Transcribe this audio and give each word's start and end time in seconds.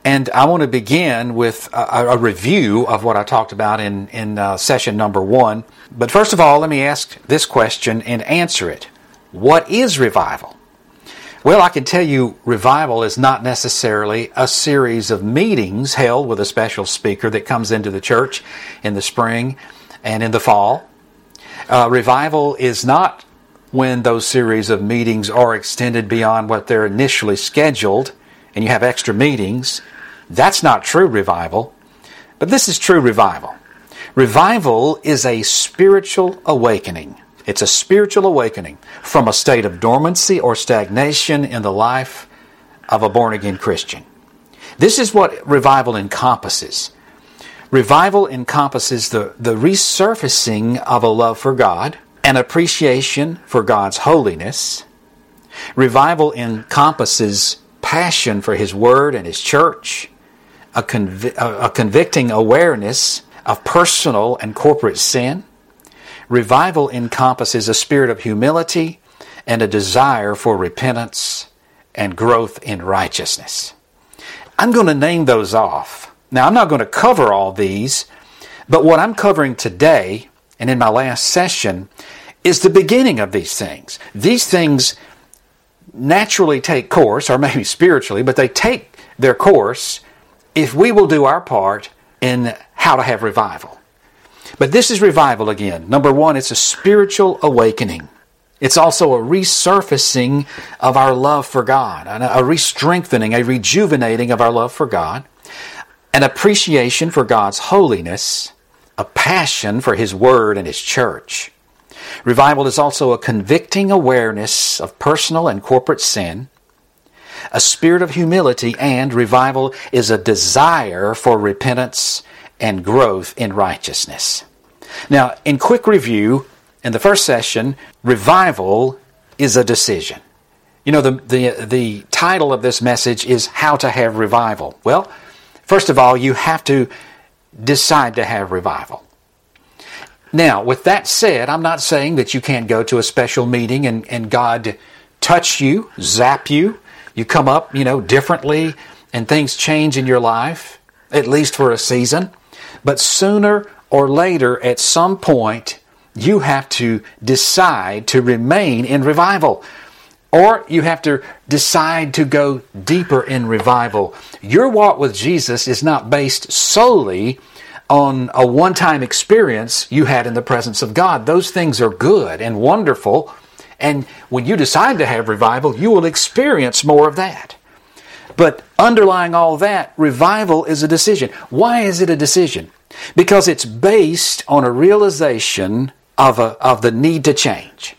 And 0.05 0.29
I 0.31 0.45
want 0.45 0.61
to 0.61 0.67
begin 0.67 1.33
with 1.33 1.69
a, 1.71 2.07
a 2.09 2.17
review 2.17 2.85
of 2.87 3.03
what 3.03 3.15
I 3.15 3.23
talked 3.23 3.53
about 3.53 3.79
in, 3.79 4.09
in 4.09 4.37
uh, 4.37 4.57
session 4.57 4.97
number 4.97 5.21
one. 5.21 5.63
But 5.91 6.11
first 6.11 6.33
of 6.33 6.39
all, 6.41 6.59
let 6.59 6.69
me 6.69 6.81
ask 6.81 7.21
this 7.27 7.45
question 7.45 8.01
and 8.01 8.21
answer 8.23 8.69
it. 8.69 8.89
What 9.31 9.69
is 9.69 10.00
revival? 10.00 10.57
Well, 11.44 11.61
I 11.61 11.69
can 11.69 11.83
tell 11.83 12.01
you 12.01 12.38
revival 12.45 13.03
is 13.03 13.17
not 13.17 13.44
necessarily 13.44 14.31
a 14.35 14.47
series 14.47 15.11
of 15.11 15.23
meetings 15.23 15.95
held 15.95 16.28
with 16.28 16.39
a 16.39 16.45
special 16.45 16.85
speaker 16.85 17.29
that 17.29 17.45
comes 17.45 17.72
into 17.72 17.91
the 17.91 18.01
church 18.01 18.44
in 18.81 18.94
the 18.94 19.01
spring 19.01 19.57
and 20.03 20.22
in 20.22 20.31
the 20.31 20.39
fall. 20.39 20.89
Uh, 21.69 21.88
revival 21.89 22.55
is 22.55 22.85
not 22.85 23.23
when 23.72 24.03
those 24.03 24.28
series 24.28 24.69
of 24.69 24.81
meetings 24.81 25.29
are 25.29 25.55
extended 25.55 26.07
beyond 26.07 26.49
what 26.49 26.67
they're 26.67 26.85
initially 26.85 27.35
scheduled 27.35 28.13
and 28.55 28.63
you 28.63 28.69
have 28.69 28.83
extra 28.83 29.13
meetings. 29.13 29.81
That's 30.29 30.63
not 30.63 30.84
true 30.84 31.07
revival. 31.07 31.73
But 32.39 32.50
this 32.50 32.67
is 32.67 32.79
true 32.79 33.00
revival. 33.00 33.56
Revival 34.16 35.00
is 35.03 35.25
a 35.25 35.41
spiritual 35.44 36.41
awakening. 36.45 37.19
It's 37.45 37.61
a 37.61 37.67
spiritual 37.67 38.25
awakening 38.25 38.78
from 39.01 39.28
a 39.28 39.34
state 39.34 39.66
of 39.66 39.79
dormancy 39.79 40.39
or 40.39 40.56
stagnation 40.56 41.44
in 41.44 41.61
the 41.61 41.72
life 41.72 42.28
of 42.89 43.03
a 43.03 43.09
born 43.09 43.34
again 43.34 43.57
Christian. 43.57 44.06
This 44.78 45.00
is 45.00 45.13
what 45.13 45.45
revival 45.47 45.95
encompasses. 45.95 46.91
Revival 47.72 48.28
encompasses 48.28 49.09
the, 49.09 49.34
the 49.40 49.55
resurfacing 49.55 50.78
of 50.84 51.03
a 51.03 51.07
love 51.07 51.40
for 51.40 51.53
God, 51.53 51.97
an 52.23 52.38
appreciation 52.38 53.38
for 53.45 53.63
God's 53.63 53.97
holiness. 53.97 54.84
Revival 55.75 56.34
encompasses 56.34 57.57
passion 57.81 58.41
for 58.41 58.55
His 58.55 58.73
Word 58.75 59.16
and 59.16 59.25
His 59.25 59.41
church, 59.41 60.09
a, 60.75 60.84
a, 61.38 61.66
a 61.66 61.69
convicting 61.69 62.31
awareness 62.31 63.23
of 63.45 63.63
personal 63.63 64.38
and 64.38 64.56
corporate 64.56 64.97
sin. 64.97 65.44
Revival 66.29 66.89
encompasses 66.89 67.67
a 67.69 67.73
spirit 67.73 68.09
of 68.09 68.22
humility 68.22 69.00
and 69.45 69.61
a 69.61 69.67
desire 69.67 70.35
for 70.35 70.57
repentance 70.57 71.47
and 71.94 72.16
growth 72.16 72.61
in 72.63 72.81
righteousness. 72.81 73.73
I'm 74.57 74.72
going 74.72 74.88
to 74.88 74.94
name 74.94 75.25
those 75.25 75.53
off. 75.53 76.13
Now, 76.31 76.47
I'm 76.47 76.53
not 76.53 76.69
going 76.69 76.79
to 76.79 76.85
cover 76.85 77.34
all 77.34 77.51
these, 77.51 78.05
but 78.67 78.84
what 78.84 79.00
I'm 79.00 79.13
covering 79.13 79.55
today 79.55 80.29
and 80.59 80.69
in 80.69 80.79
my 80.79 80.90
last 80.90 81.25
session 81.25 81.90
is 82.44 82.61
the 82.61 82.69
beginning 82.69 83.19
of 83.19 83.31
these 83.31 83.57
things. 83.57 84.00
These 84.16 84.47
things 84.47 84.95
naturally 85.94 86.61
take 86.61 86.90
course, 86.90 87.29
or 87.29 87.38
maybe 87.38 87.63
spiritually, 87.63 88.23
but 88.23 88.35
they 88.35 88.47
take 88.47 88.97
their 89.19 89.35
course 89.35 90.00
if 90.56 90.74
we 90.74 90.91
will 90.91 91.08
do 91.08 91.25
our 91.25 91.41
part 91.41 91.90
in 92.22 92.56
how 92.74 92.96
to 92.96 93.03
have 93.03 93.24
revival. 93.24 93.80
But 94.59 94.72
this 94.72 94.91
is 94.91 95.02
revival 95.02 95.50
again. 95.50 95.90
Number 95.90 96.12
one, 96.12 96.38
it's 96.38 96.52
a 96.52 96.56
spiritual 96.56 97.40
awakening. 97.41 98.08
It's 98.59 98.78
also 98.78 99.14
a 99.14 99.19
resurfacing 99.19 100.46
of 100.80 100.96
our 100.96 101.14
love 101.14 101.46
for 101.46 101.64
God, 101.64 102.08
a 102.08 102.44
re-strengthening, 102.44 103.34
a 103.34 103.44
rejuvenating 103.44 104.31
of 104.31 104.40
our 104.40 104.52
love 104.52 104.72
for 104.72 104.86
God, 104.86 105.25
an 106.14 106.24
appreciation 106.24 107.09
for 107.09 107.24
God's 107.24 107.59
holiness, 107.59 108.53
a 108.97 109.03
passion 109.03 109.81
for 109.81 109.96
His 109.96 110.14
Word 110.14 110.58
and 110.58 110.68
His 110.68 110.80
church. 110.80 111.52
Revival 112.24 112.68
is 112.68 112.78
also 112.78 113.12
a 113.12 113.18
convicting 113.18 113.91
awareness 113.91 114.80
of 114.80 114.97
personal 115.00 115.47
and 115.47 115.62
corporate 115.62 116.02
sin, 116.02 116.47
a 117.51 117.59
spirit 117.59 118.01
of 118.01 118.11
humility, 118.11 118.75
and 118.79 119.13
revival 119.13 119.73
is 119.91 120.09
a 120.09 120.17
desire 120.17 121.13
for 121.13 121.37
repentance 121.37 122.23
and 122.59 122.83
growth 122.83 123.33
in 123.37 123.53
righteousness. 123.53 124.45
Now, 125.09 125.35
in 125.43 125.57
quick 125.57 125.87
review, 125.87 126.45
in 126.83 126.93
the 126.93 126.99
first 126.99 127.25
session, 127.25 127.75
revival 128.03 128.99
is 129.37 129.57
a 129.57 129.63
decision. 129.63 130.21
You 130.85 130.91
know, 130.91 131.01
the, 131.01 131.11
the, 131.11 131.65
the 131.65 132.01
title 132.11 132.51
of 132.51 132.61
this 132.61 132.81
message 132.81 133.25
is 133.25 133.47
How 133.47 133.77
to 133.77 133.89
Have 133.89 134.17
Revival. 134.17 134.77
Well, 134.83 135.09
first 135.63 135.89
of 135.89 135.97
all, 135.97 136.17
you 136.17 136.33
have 136.33 136.63
to 136.65 136.87
decide 137.63 138.16
to 138.16 138.25
have 138.25 138.51
revival. 138.51 139.03
Now, 140.31 140.63
with 140.63 140.84
that 140.85 141.07
said, 141.07 141.47
I'm 141.47 141.61
not 141.61 141.79
saying 141.79 142.16
that 142.16 142.34
you 142.34 142.41
can't 142.41 142.67
go 142.67 142.84
to 142.84 142.97
a 142.97 143.03
special 143.03 143.46
meeting 143.46 143.85
and, 143.85 144.07
and 144.09 144.29
God 144.29 144.78
touch 145.22 145.61
you, 145.61 145.91
zap 145.99 146.49
you, 146.49 146.79
you 147.13 147.25
come 147.25 147.47
up, 147.47 147.73
you 147.75 147.83
know, 147.83 148.01
differently, 148.01 148.73
and 149.11 149.27
things 149.27 149.55
change 149.55 149.97
in 149.97 150.07
your 150.07 150.19
life, 150.19 150.79
at 151.11 151.27
least 151.27 151.55
for 151.55 151.71
a 151.71 151.77
season. 151.77 152.31
But 152.83 152.99
sooner 152.99 153.65
or 153.89 154.09
later, 154.09 154.63
at 154.63 154.79
some 154.79 155.17
point, 155.17 155.79
you 156.15 156.39
have 156.39 156.67
to 156.69 157.01
decide 157.23 158.07
to 158.07 158.21
remain 158.21 158.85
in 158.85 159.03
revival. 159.03 159.63
Or 160.31 160.65
you 160.67 160.81
have 160.81 161.01
to 161.03 161.21
decide 161.47 162.13
to 162.15 162.25
go 162.25 162.63
deeper 162.83 163.21
in 163.21 163.45
revival. 163.45 164.15
Your 164.41 164.67
walk 164.67 164.97
with 164.97 165.13
Jesus 165.13 165.67
is 165.67 165.83
not 165.83 166.09
based 166.09 166.51
solely 166.51 167.39
on 167.89 168.31
a 168.33 168.45
one 168.45 168.73
time 168.73 169.03
experience 169.03 169.85
you 169.91 170.05
had 170.05 170.25
in 170.25 170.33
the 170.33 170.41
presence 170.41 170.81
of 170.81 170.95
God. 170.95 171.27
Those 171.27 171.51
things 171.51 171.79
are 171.79 171.89
good 171.89 172.41
and 172.41 172.59
wonderful. 172.59 173.31
And 173.84 174.06
when 174.30 174.46
you 174.46 174.56
decide 174.56 174.97
to 174.97 175.06
have 175.06 175.28
revival, 175.28 175.76
you 175.76 175.91
will 175.91 176.06
experience 176.06 176.85
more 176.85 177.08
of 177.08 177.18
that. 177.18 177.58
But 178.38 178.64
underlying 178.80 179.35
all 179.35 179.58
that, 179.58 179.94
revival 179.97 180.64
is 180.64 180.82
a 180.82 180.88
decision. 180.88 181.30
Why 181.50 181.82
is 181.82 182.00
it 182.00 182.09
a 182.09 182.16
decision? 182.16 182.72
Because 183.16 183.47
it's 183.50 183.66
based 183.66 184.44
on 184.47 184.64
a 184.64 184.72
realization 184.72 185.91
of, 186.18 186.40
a, 186.40 186.58
of 186.62 186.82
the 186.82 186.91
need 186.91 187.26
to 187.26 187.34
change. 187.34 187.96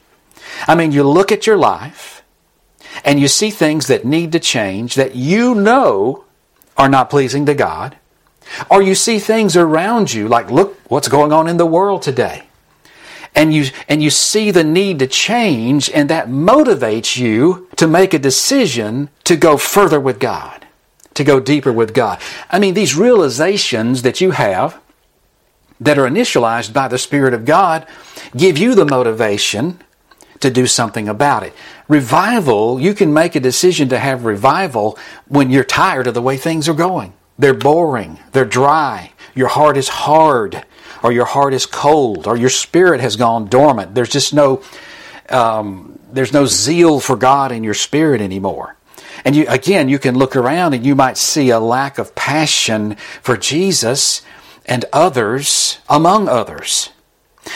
I 0.67 0.75
mean, 0.75 0.91
you 0.91 1.05
look 1.05 1.31
at 1.31 1.47
your 1.47 1.59
life 1.59 2.23
and 3.05 3.21
you 3.21 3.29
see 3.29 3.51
things 3.51 3.87
that 3.89 4.07
need 4.07 4.33
to 4.33 4.41
change 4.41 4.95
that 4.95 5.15
you 5.15 5.55
know 5.55 6.25
are 6.79 6.89
not 6.89 7.11
pleasing 7.11 7.45
to 7.47 7.55
God. 7.55 7.97
Or 8.71 8.81
you 8.81 8.95
see 8.95 9.19
things 9.19 9.55
around 9.55 10.15
you, 10.15 10.29
like, 10.29 10.51
look 10.51 10.79
what's 10.89 11.09
going 11.09 11.33
on 11.33 11.47
in 11.47 11.59
the 11.59 11.67
world 11.67 12.03
today. 12.03 12.45
And 13.35 13.53
you, 13.53 13.67
and 13.89 14.01
you 14.03 14.11
see 14.11 14.53
the 14.53 14.63
need 14.63 15.01
to 15.01 15.09
change, 15.09 15.91
and 15.91 16.09
that 16.09 16.29
motivates 16.29 17.17
you 17.17 17.69
to 17.77 17.89
make 17.89 18.15
a 18.15 18.19
decision 18.19 19.11
to 19.25 19.35
go 19.35 19.57
further 19.57 19.99
with 19.99 20.21
God, 20.21 20.67
to 21.15 21.25
go 21.25 21.41
deeper 21.41 21.73
with 21.73 21.95
God. 21.95 22.21
I 22.49 22.61
mean, 22.61 22.75
these 22.75 22.95
realizations 22.95 24.03
that 24.03 24.21
you 24.21 24.31
have 24.31 24.81
that 25.81 25.99
are 25.99 26.09
initialized 26.09 26.73
by 26.73 26.87
the 26.87 26.99
Spirit 26.99 27.35
of 27.35 27.45
God 27.45 27.87
give 28.37 28.57
you 28.57 28.75
the 28.75 28.85
motivation 28.85 29.83
to 30.41 30.51
do 30.51 30.67
something 30.67 31.09
about 31.09 31.43
it. 31.43 31.53
Revival, 31.89 32.81
you 32.81 32.95
can 32.95 33.13
make 33.13 33.35
a 33.35 33.41
decision 33.41 33.89
to 33.89 33.99
have 33.99 34.25
revival 34.25 34.99
when 35.27 35.51
you're 35.51 35.65
tired 35.65 36.07
of 36.07 36.15
the 36.15 36.23
way 36.23 36.37
things 36.37 36.69
are 36.69 36.75
going. 36.75 37.13
They're 37.39 37.55
boring, 37.55 38.19
they're 38.33 38.45
dry, 38.45 39.13
your 39.35 39.49
heart 39.49 39.77
is 39.77 39.89
hard, 39.89 40.65
or 41.05 41.13
your 41.13 41.27
heart 41.27 41.53
is 41.53 41.67
cold, 41.67 42.27
or 42.27 42.35
your 42.37 42.49
spirit 42.49 43.01
has 43.03 43.15
gone 43.15 43.47
dormant. 43.47 43.95
There's 43.95 44.09
just 44.09 44.33
no 44.33 44.63
um, 45.29 45.99
there's 46.11 46.33
no 46.33 46.47
zeal 46.47 46.99
for 46.99 47.17
God 47.17 47.53
in 47.53 47.63
your 47.63 47.75
spirit 47.75 48.21
anymore. 48.21 48.77
And 49.25 49.37
you, 49.37 49.47
again, 49.49 49.89
you 49.89 49.99
can 49.99 50.17
look 50.17 50.35
around 50.35 50.75
and 50.75 50.85
you 50.85 50.95
might 50.95 51.17
see 51.17 51.51
a 51.51 51.61
lack 51.61 51.99
of 51.99 52.15
passion 52.15 52.97
for 53.23 53.37
Jesus 53.37 54.23
and 54.67 54.85
others 54.93 55.79
among 55.89 56.29
others. 56.29 56.91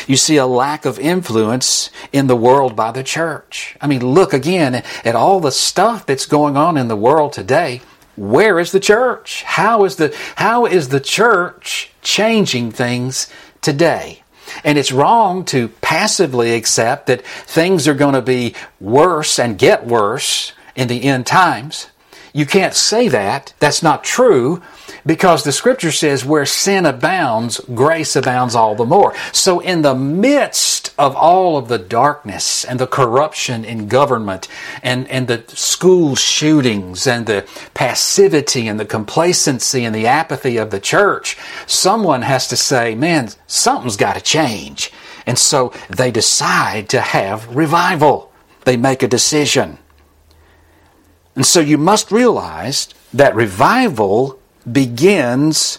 You 0.06 0.17
see 0.17 0.37
a 0.37 0.47
lack 0.47 0.85
of 0.85 0.99
influence 0.99 1.91
in 2.12 2.27
the 2.27 2.37
world 2.37 2.77
by 2.77 2.93
the 2.93 3.03
church. 3.03 3.77
I 3.81 3.87
mean, 3.87 4.05
look 4.05 4.35
again 4.35 4.83
at 5.05 5.15
all 5.15 5.41
the 5.41 5.53
stuff 5.53 6.05
that's 6.05 6.27
going 6.27 6.56
on 6.56 6.77
in 6.77 6.89
the 6.89 6.97
world 6.97 7.33
today. 7.33 7.81
Where 8.19 8.59
is 8.59 8.73
the 8.73 8.81
church? 8.81 9.44
How 9.44 9.85
is 9.85 9.97
the, 9.97 10.15
how 10.35 10.67
is 10.67 10.88
the 10.88 10.99
church 10.99 11.93
changing 12.03 12.73
things 12.73 13.29
today? 13.62 14.23
And 14.65 14.76
it's 14.76 14.91
wrong 14.91 15.44
to 15.47 15.69
passively 15.81 16.55
accept 16.55 17.06
that 17.06 17.25
things 17.25 17.87
are 17.87 17.94
going 17.94 18.15
to 18.15 18.23
be 18.23 18.56
worse 18.81 19.38
and 19.38 19.56
get 19.56 19.87
worse 19.87 20.53
in 20.75 20.88
the 20.88 21.05
end 21.05 21.26
times. 21.26 21.88
You 22.33 22.47
can't 22.47 22.75
say 22.75 23.09
that. 23.09 23.55
That's 23.59 23.83
not 23.83 24.05
true 24.05 24.63
because 25.07 25.45
the 25.45 25.53
scripture 25.53 25.93
says 25.93 26.25
where 26.25 26.45
sin 26.45 26.85
abounds, 26.85 27.61
grace 27.75 28.15
abounds 28.15 28.55
all 28.55 28.75
the 28.75 28.85
more. 28.85 29.15
So 29.33 29.61
in 29.61 29.83
the 29.83 29.95
midst 29.95 30.93
of 30.99 31.17
all 31.17 31.57
of 31.57 31.69
the 31.69 31.79
darkness 31.79 32.65
and 32.65 32.79
the 32.79 32.87
corruption 32.87 33.65
in 33.65 33.89
government 33.89 34.49
and, 34.83 35.09
and 35.09 35.29
the 35.29 35.45
school 35.49 36.17
shootings 36.17 37.07
and 37.07 37.27
the 37.27 37.49
passivity 37.75 38.69
and 38.69 38.79
the 38.79 38.85
complacency 38.85 39.85
and 39.85 39.95
the 39.95 40.07
apathy 40.07 40.57
of 40.57 40.71
the 40.71 40.81
church, 40.81 41.39
someone 41.67 42.23
has 42.23 42.49
to 42.49 42.57
say, 42.57 42.95
man, 42.95 43.29
something's 43.47 43.97
got 43.97 44.15
to 44.17 44.21
change. 44.21 44.93
And 45.27 45.39
so 45.39 45.73
they 45.89 46.11
decide 46.11 46.89
to 46.91 47.01
have 47.01 47.55
revival. 47.55 48.33
They 48.65 48.77
make 48.77 49.03
a 49.03 49.09
decision. 49.09 49.79
And 51.38 51.46
so 51.46 51.61
you 51.61 51.79
must 51.79 52.11
realize 52.11 52.88
that 53.14 53.37
revival 53.37 54.40
begins 54.70 55.79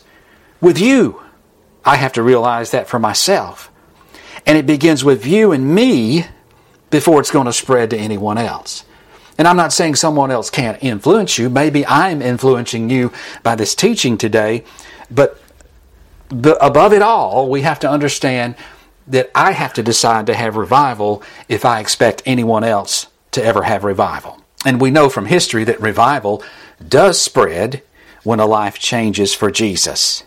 with 0.61 0.79
you. 0.79 1.21
I 1.83 1.97
have 1.97 2.13
to 2.13 2.23
realize 2.23 2.71
that 2.71 2.87
for 2.87 2.97
myself. 2.97 3.69
And 4.45 4.57
it 4.57 4.65
begins 4.65 5.03
with 5.03 5.25
you 5.25 5.51
and 5.51 5.75
me 5.75 6.27
before 6.91 7.19
it's 7.19 7.29
going 7.29 7.47
to 7.47 7.51
spread 7.51 7.89
to 7.89 7.97
anyone 7.97 8.37
else. 8.37 8.85
And 9.37 9.49
I'm 9.49 9.57
not 9.57 9.73
saying 9.73 9.95
someone 9.95 10.31
else 10.31 10.49
can't 10.49 10.81
influence 10.81 11.37
you. 11.37 11.49
Maybe 11.49 11.85
I'm 11.85 12.21
influencing 12.21 12.89
you 12.89 13.11
by 13.43 13.55
this 13.55 13.75
teaching 13.75 14.17
today. 14.17 14.63
But 15.11 15.41
above 16.31 16.93
it 16.93 17.01
all, 17.01 17.49
we 17.49 17.63
have 17.63 17.81
to 17.81 17.89
understand 17.89 18.55
that 19.07 19.29
I 19.35 19.51
have 19.51 19.73
to 19.73 19.83
decide 19.83 20.27
to 20.27 20.35
have 20.35 20.55
revival 20.55 21.21
if 21.49 21.65
I 21.65 21.81
expect 21.81 22.23
anyone 22.25 22.63
else 22.63 23.07
to 23.31 23.43
ever 23.43 23.63
have 23.63 23.83
revival. 23.83 24.39
And 24.65 24.81
we 24.81 24.91
know 24.91 25.09
from 25.09 25.25
history 25.25 25.63
that 25.63 25.79
revival 25.79 26.43
does 26.85 27.21
spread 27.21 27.81
when 28.23 28.39
a 28.39 28.45
life 28.45 28.77
changes 28.79 29.33
for 29.33 29.49
Jesus. 29.49 30.23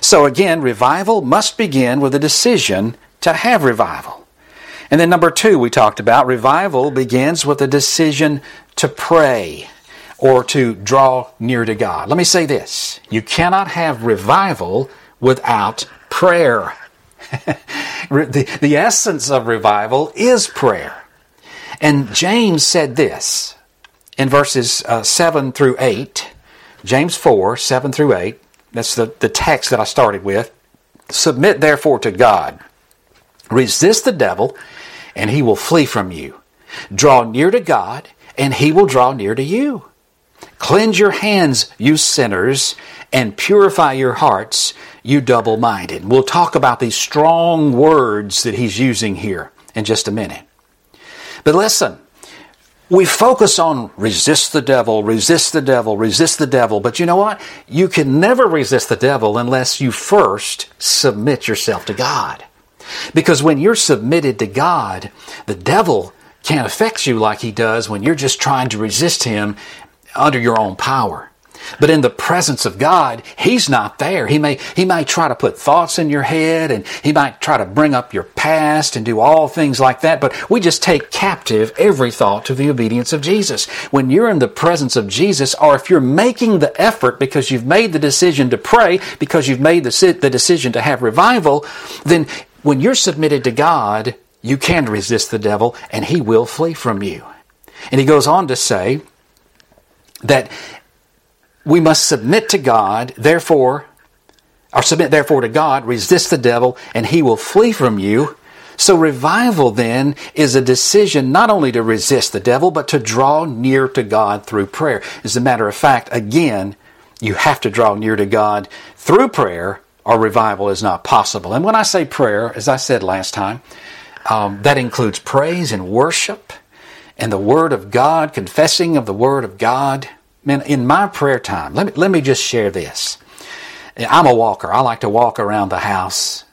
So 0.00 0.24
again, 0.24 0.60
revival 0.60 1.22
must 1.22 1.58
begin 1.58 2.00
with 2.00 2.14
a 2.14 2.18
decision 2.18 2.96
to 3.20 3.32
have 3.32 3.64
revival. 3.64 4.26
And 4.90 5.00
then 5.00 5.10
number 5.10 5.30
two, 5.30 5.58
we 5.58 5.70
talked 5.70 5.98
about 5.98 6.26
revival 6.26 6.90
begins 6.90 7.44
with 7.44 7.60
a 7.60 7.66
decision 7.66 8.40
to 8.76 8.88
pray 8.88 9.68
or 10.18 10.44
to 10.44 10.74
draw 10.74 11.30
near 11.38 11.64
to 11.64 11.74
God. 11.74 12.08
Let 12.08 12.16
me 12.16 12.24
say 12.24 12.46
this 12.46 13.00
you 13.10 13.22
cannot 13.22 13.68
have 13.68 14.04
revival 14.04 14.88
without 15.20 15.88
prayer. 16.08 16.74
the, 18.10 18.58
the 18.60 18.76
essence 18.76 19.30
of 19.30 19.48
revival 19.48 20.12
is 20.14 20.46
prayer. 20.46 21.05
And 21.80 22.12
James 22.14 22.64
said 22.64 22.96
this 22.96 23.54
in 24.16 24.28
verses 24.28 24.82
uh, 24.86 25.02
7 25.02 25.52
through 25.52 25.76
8 25.78 26.32
James 26.86 27.16
4, 27.16 27.56
7 27.56 27.92
through 27.92 28.14
8. 28.14 28.40
That's 28.72 28.94
the, 28.94 29.12
the 29.18 29.28
text 29.28 29.70
that 29.70 29.80
I 29.80 29.84
started 29.84 30.22
with. 30.22 30.52
Submit 31.10 31.60
therefore 31.60 31.98
to 32.00 32.12
God. 32.12 32.60
Resist 33.50 34.04
the 34.04 34.12
devil, 34.12 34.56
and 35.14 35.28
he 35.28 35.42
will 35.42 35.56
flee 35.56 35.84
from 35.84 36.12
you. 36.12 36.40
Draw 36.94 37.24
near 37.24 37.50
to 37.50 37.60
God, 37.60 38.08
and 38.38 38.54
he 38.54 38.70
will 38.70 38.86
draw 38.86 39.12
near 39.12 39.34
to 39.34 39.42
you. 39.42 39.84
Cleanse 40.58 40.98
your 40.98 41.10
hands, 41.10 41.72
you 41.76 41.96
sinners, 41.96 42.76
and 43.12 43.36
purify 43.36 43.92
your 43.92 44.14
hearts, 44.14 44.72
you 45.02 45.20
double 45.20 45.56
minded. 45.56 46.04
We'll 46.04 46.22
talk 46.22 46.54
about 46.54 46.78
these 46.78 46.96
strong 46.96 47.72
words 47.72 48.44
that 48.44 48.54
he's 48.54 48.78
using 48.78 49.16
here 49.16 49.50
in 49.74 49.84
just 49.84 50.08
a 50.08 50.12
minute. 50.12 50.45
But 51.46 51.54
listen, 51.54 51.98
we 52.90 53.04
focus 53.04 53.60
on 53.60 53.92
resist 53.96 54.52
the 54.52 54.60
devil, 54.60 55.04
resist 55.04 55.52
the 55.52 55.60
devil, 55.60 55.96
resist 55.96 56.40
the 56.40 56.46
devil. 56.48 56.80
But 56.80 56.98
you 56.98 57.06
know 57.06 57.14
what? 57.14 57.40
You 57.68 57.86
can 57.86 58.18
never 58.18 58.48
resist 58.48 58.88
the 58.88 58.96
devil 58.96 59.38
unless 59.38 59.80
you 59.80 59.92
first 59.92 60.68
submit 60.80 61.46
yourself 61.46 61.84
to 61.84 61.94
God. 61.94 62.44
Because 63.14 63.44
when 63.44 63.58
you're 63.58 63.76
submitted 63.76 64.40
to 64.40 64.48
God, 64.48 65.12
the 65.46 65.54
devil 65.54 66.12
can't 66.42 66.66
affect 66.66 67.06
you 67.06 67.16
like 67.16 67.42
he 67.42 67.52
does 67.52 67.88
when 67.88 68.02
you're 68.02 68.16
just 68.16 68.40
trying 68.40 68.68
to 68.70 68.78
resist 68.78 69.22
him 69.22 69.54
under 70.16 70.40
your 70.40 70.58
own 70.58 70.74
power. 70.74 71.30
But 71.80 71.90
in 71.90 72.00
the 72.00 72.10
presence 72.10 72.64
of 72.64 72.78
God, 72.78 73.22
He's 73.38 73.68
not 73.68 73.98
there. 73.98 74.26
He 74.26 74.38
may, 74.38 74.58
he 74.74 74.84
might 74.84 75.08
try 75.08 75.28
to 75.28 75.34
put 75.34 75.58
thoughts 75.58 75.98
in 75.98 76.10
your 76.10 76.22
head 76.22 76.70
and 76.70 76.86
He 76.86 77.12
might 77.12 77.40
try 77.40 77.56
to 77.58 77.64
bring 77.64 77.94
up 77.94 78.12
your 78.12 78.22
past 78.24 78.96
and 78.96 79.04
do 79.04 79.20
all 79.20 79.48
things 79.48 79.80
like 79.80 80.00
that. 80.02 80.20
But 80.20 80.50
we 80.50 80.60
just 80.60 80.82
take 80.82 81.10
captive 81.10 81.72
every 81.78 82.10
thought 82.10 82.44
to 82.46 82.54
the 82.54 82.70
obedience 82.70 83.12
of 83.12 83.20
Jesus. 83.20 83.66
When 83.90 84.10
you're 84.10 84.30
in 84.30 84.38
the 84.38 84.48
presence 84.48 84.96
of 84.96 85.08
Jesus, 85.08 85.54
or 85.54 85.74
if 85.74 85.90
you're 85.90 86.00
making 86.00 86.58
the 86.58 86.78
effort 86.80 87.18
because 87.18 87.50
you've 87.50 87.66
made 87.66 87.92
the 87.92 87.98
decision 87.98 88.50
to 88.50 88.58
pray, 88.58 89.00
because 89.18 89.48
you've 89.48 89.60
made 89.60 89.84
the, 89.84 90.18
the 90.20 90.30
decision 90.30 90.72
to 90.72 90.80
have 90.80 91.02
revival, 91.02 91.64
then 92.04 92.26
when 92.62 92.80
you're 92.80 92.94
submitted 92.94 93.44
to 93.44 93.50
God, 93.50 94.14
you 94.42 94.56
can 94.56 94.86
resist 94.86 95.30
the 95.30 95.38
devil 95.38 95.74
and 95.90 96.04
he 96.04 96.20
will 96.20 96.46
flee 96.46 96.74
from 96.74 97.02
you. 97.02 97.24
And 97.90 98.00
he 98.00 98.06
goes 98.06 98.26
on 98.26 98.48
to 98.48 98.56
say 98.56 99.00
that 100.22 100.50
we 101.66 101.80
must 101.80 102.06
submit 102.06 102.48
to 102.50 102.58
God, 102.58 103.12
therefore, 103.18 103.84
or 104.72 104.82
submit 104.82 105.10
therefore 105.10 105.42
to 105.42 105.48
God, 105.48 105.84
resist 105.84 106.30
the 106.30 106.38
devil, 106.38 106.78
and 106.94 107.06
he 107.06 107.22
will 107.22 107.36
flee 107.36 107.72
from 107.72 107.98
you. 107.98 108.36
So 108.76 108.96
revival 108.96 109.70
then 109.70 110.14
is 110.34 110.54
a 110.54 110.60
decision 110.60 111.32
not 111.32 111.50
only 111.50 111.72
to 111.72 111.82
resist 111.82 112.32
the 112.32 112.40
devil, 112.40 112.70
but 112.70 112.88
to 112.88 112.98
draw 112.98 113.44
near 113.44 113.88
to 113.88 114.02
God 114.02 114.46
through 114.46 114.66
prayer. 114.66 115.02
As 115.24 115.36
a 115.36 115.40
matter 115.40 115.66
of 115.66 115.74
fact, 115.74 116.08
again, 116.12 116.76
you 117.20 117.34
have 117.34 117.60
to 117.62 117.70
draw 117.70 117.94
near 117.94 118.16
to 118.16 118.26
God 118.26 118.68
through 118.94 119.28
prayer, 119.28 119.80
or 120.04 120.20
revival 120.20 120.68
is 120.68 120.82
not 120.82 121.04
possible. 121.04 121.52
And 121.52 121.64
when 121.64 121.74
I 121.74 121.82
say 121.82 122.04
prayer, 122.04 122.52
as 122.54 122.68
I 122.68 122.76
said 122.76 123.02
last 123.02 123.34
time, 123.34 123.62
um, 124.30 124.62
that 124.62 124.78
includes 124.78 125.18
praise 125.18 125.72
and 125.72 125.88
worship 125.88 126.52
and 127.18 127.32
the 127.32 127.38
Word 127.38 127.72
of 127.72 127.90
God, 127.90 128.32
confessing 128.32 128.96
of 128.96 129.06
the 129.06 129.14
Word 129.14 129.42
of 129.44 129.58
God. 129.58 130.08
Man, 130.46 130.62
in 130.62 130.86
my 130.86 131.08
prayer 131.08 131.40
time, 131.40 131.74
let 131.74 131.86
me, 131.86 131.92
let 131.96 132.10
me 132.10 132.20
just 132.20 132.40
share 132.40 132.70
this. 132.70 133.18
I'm 133.98 134.26
a 134.26 134.34
walker. 134.34 134.72
I 134.72 134.80
like 134.80 135.00
to 135.00 135.08
walk 135.08 135.40
around 135.40 135.70
the 135.70 135.80
house 135.80 136.44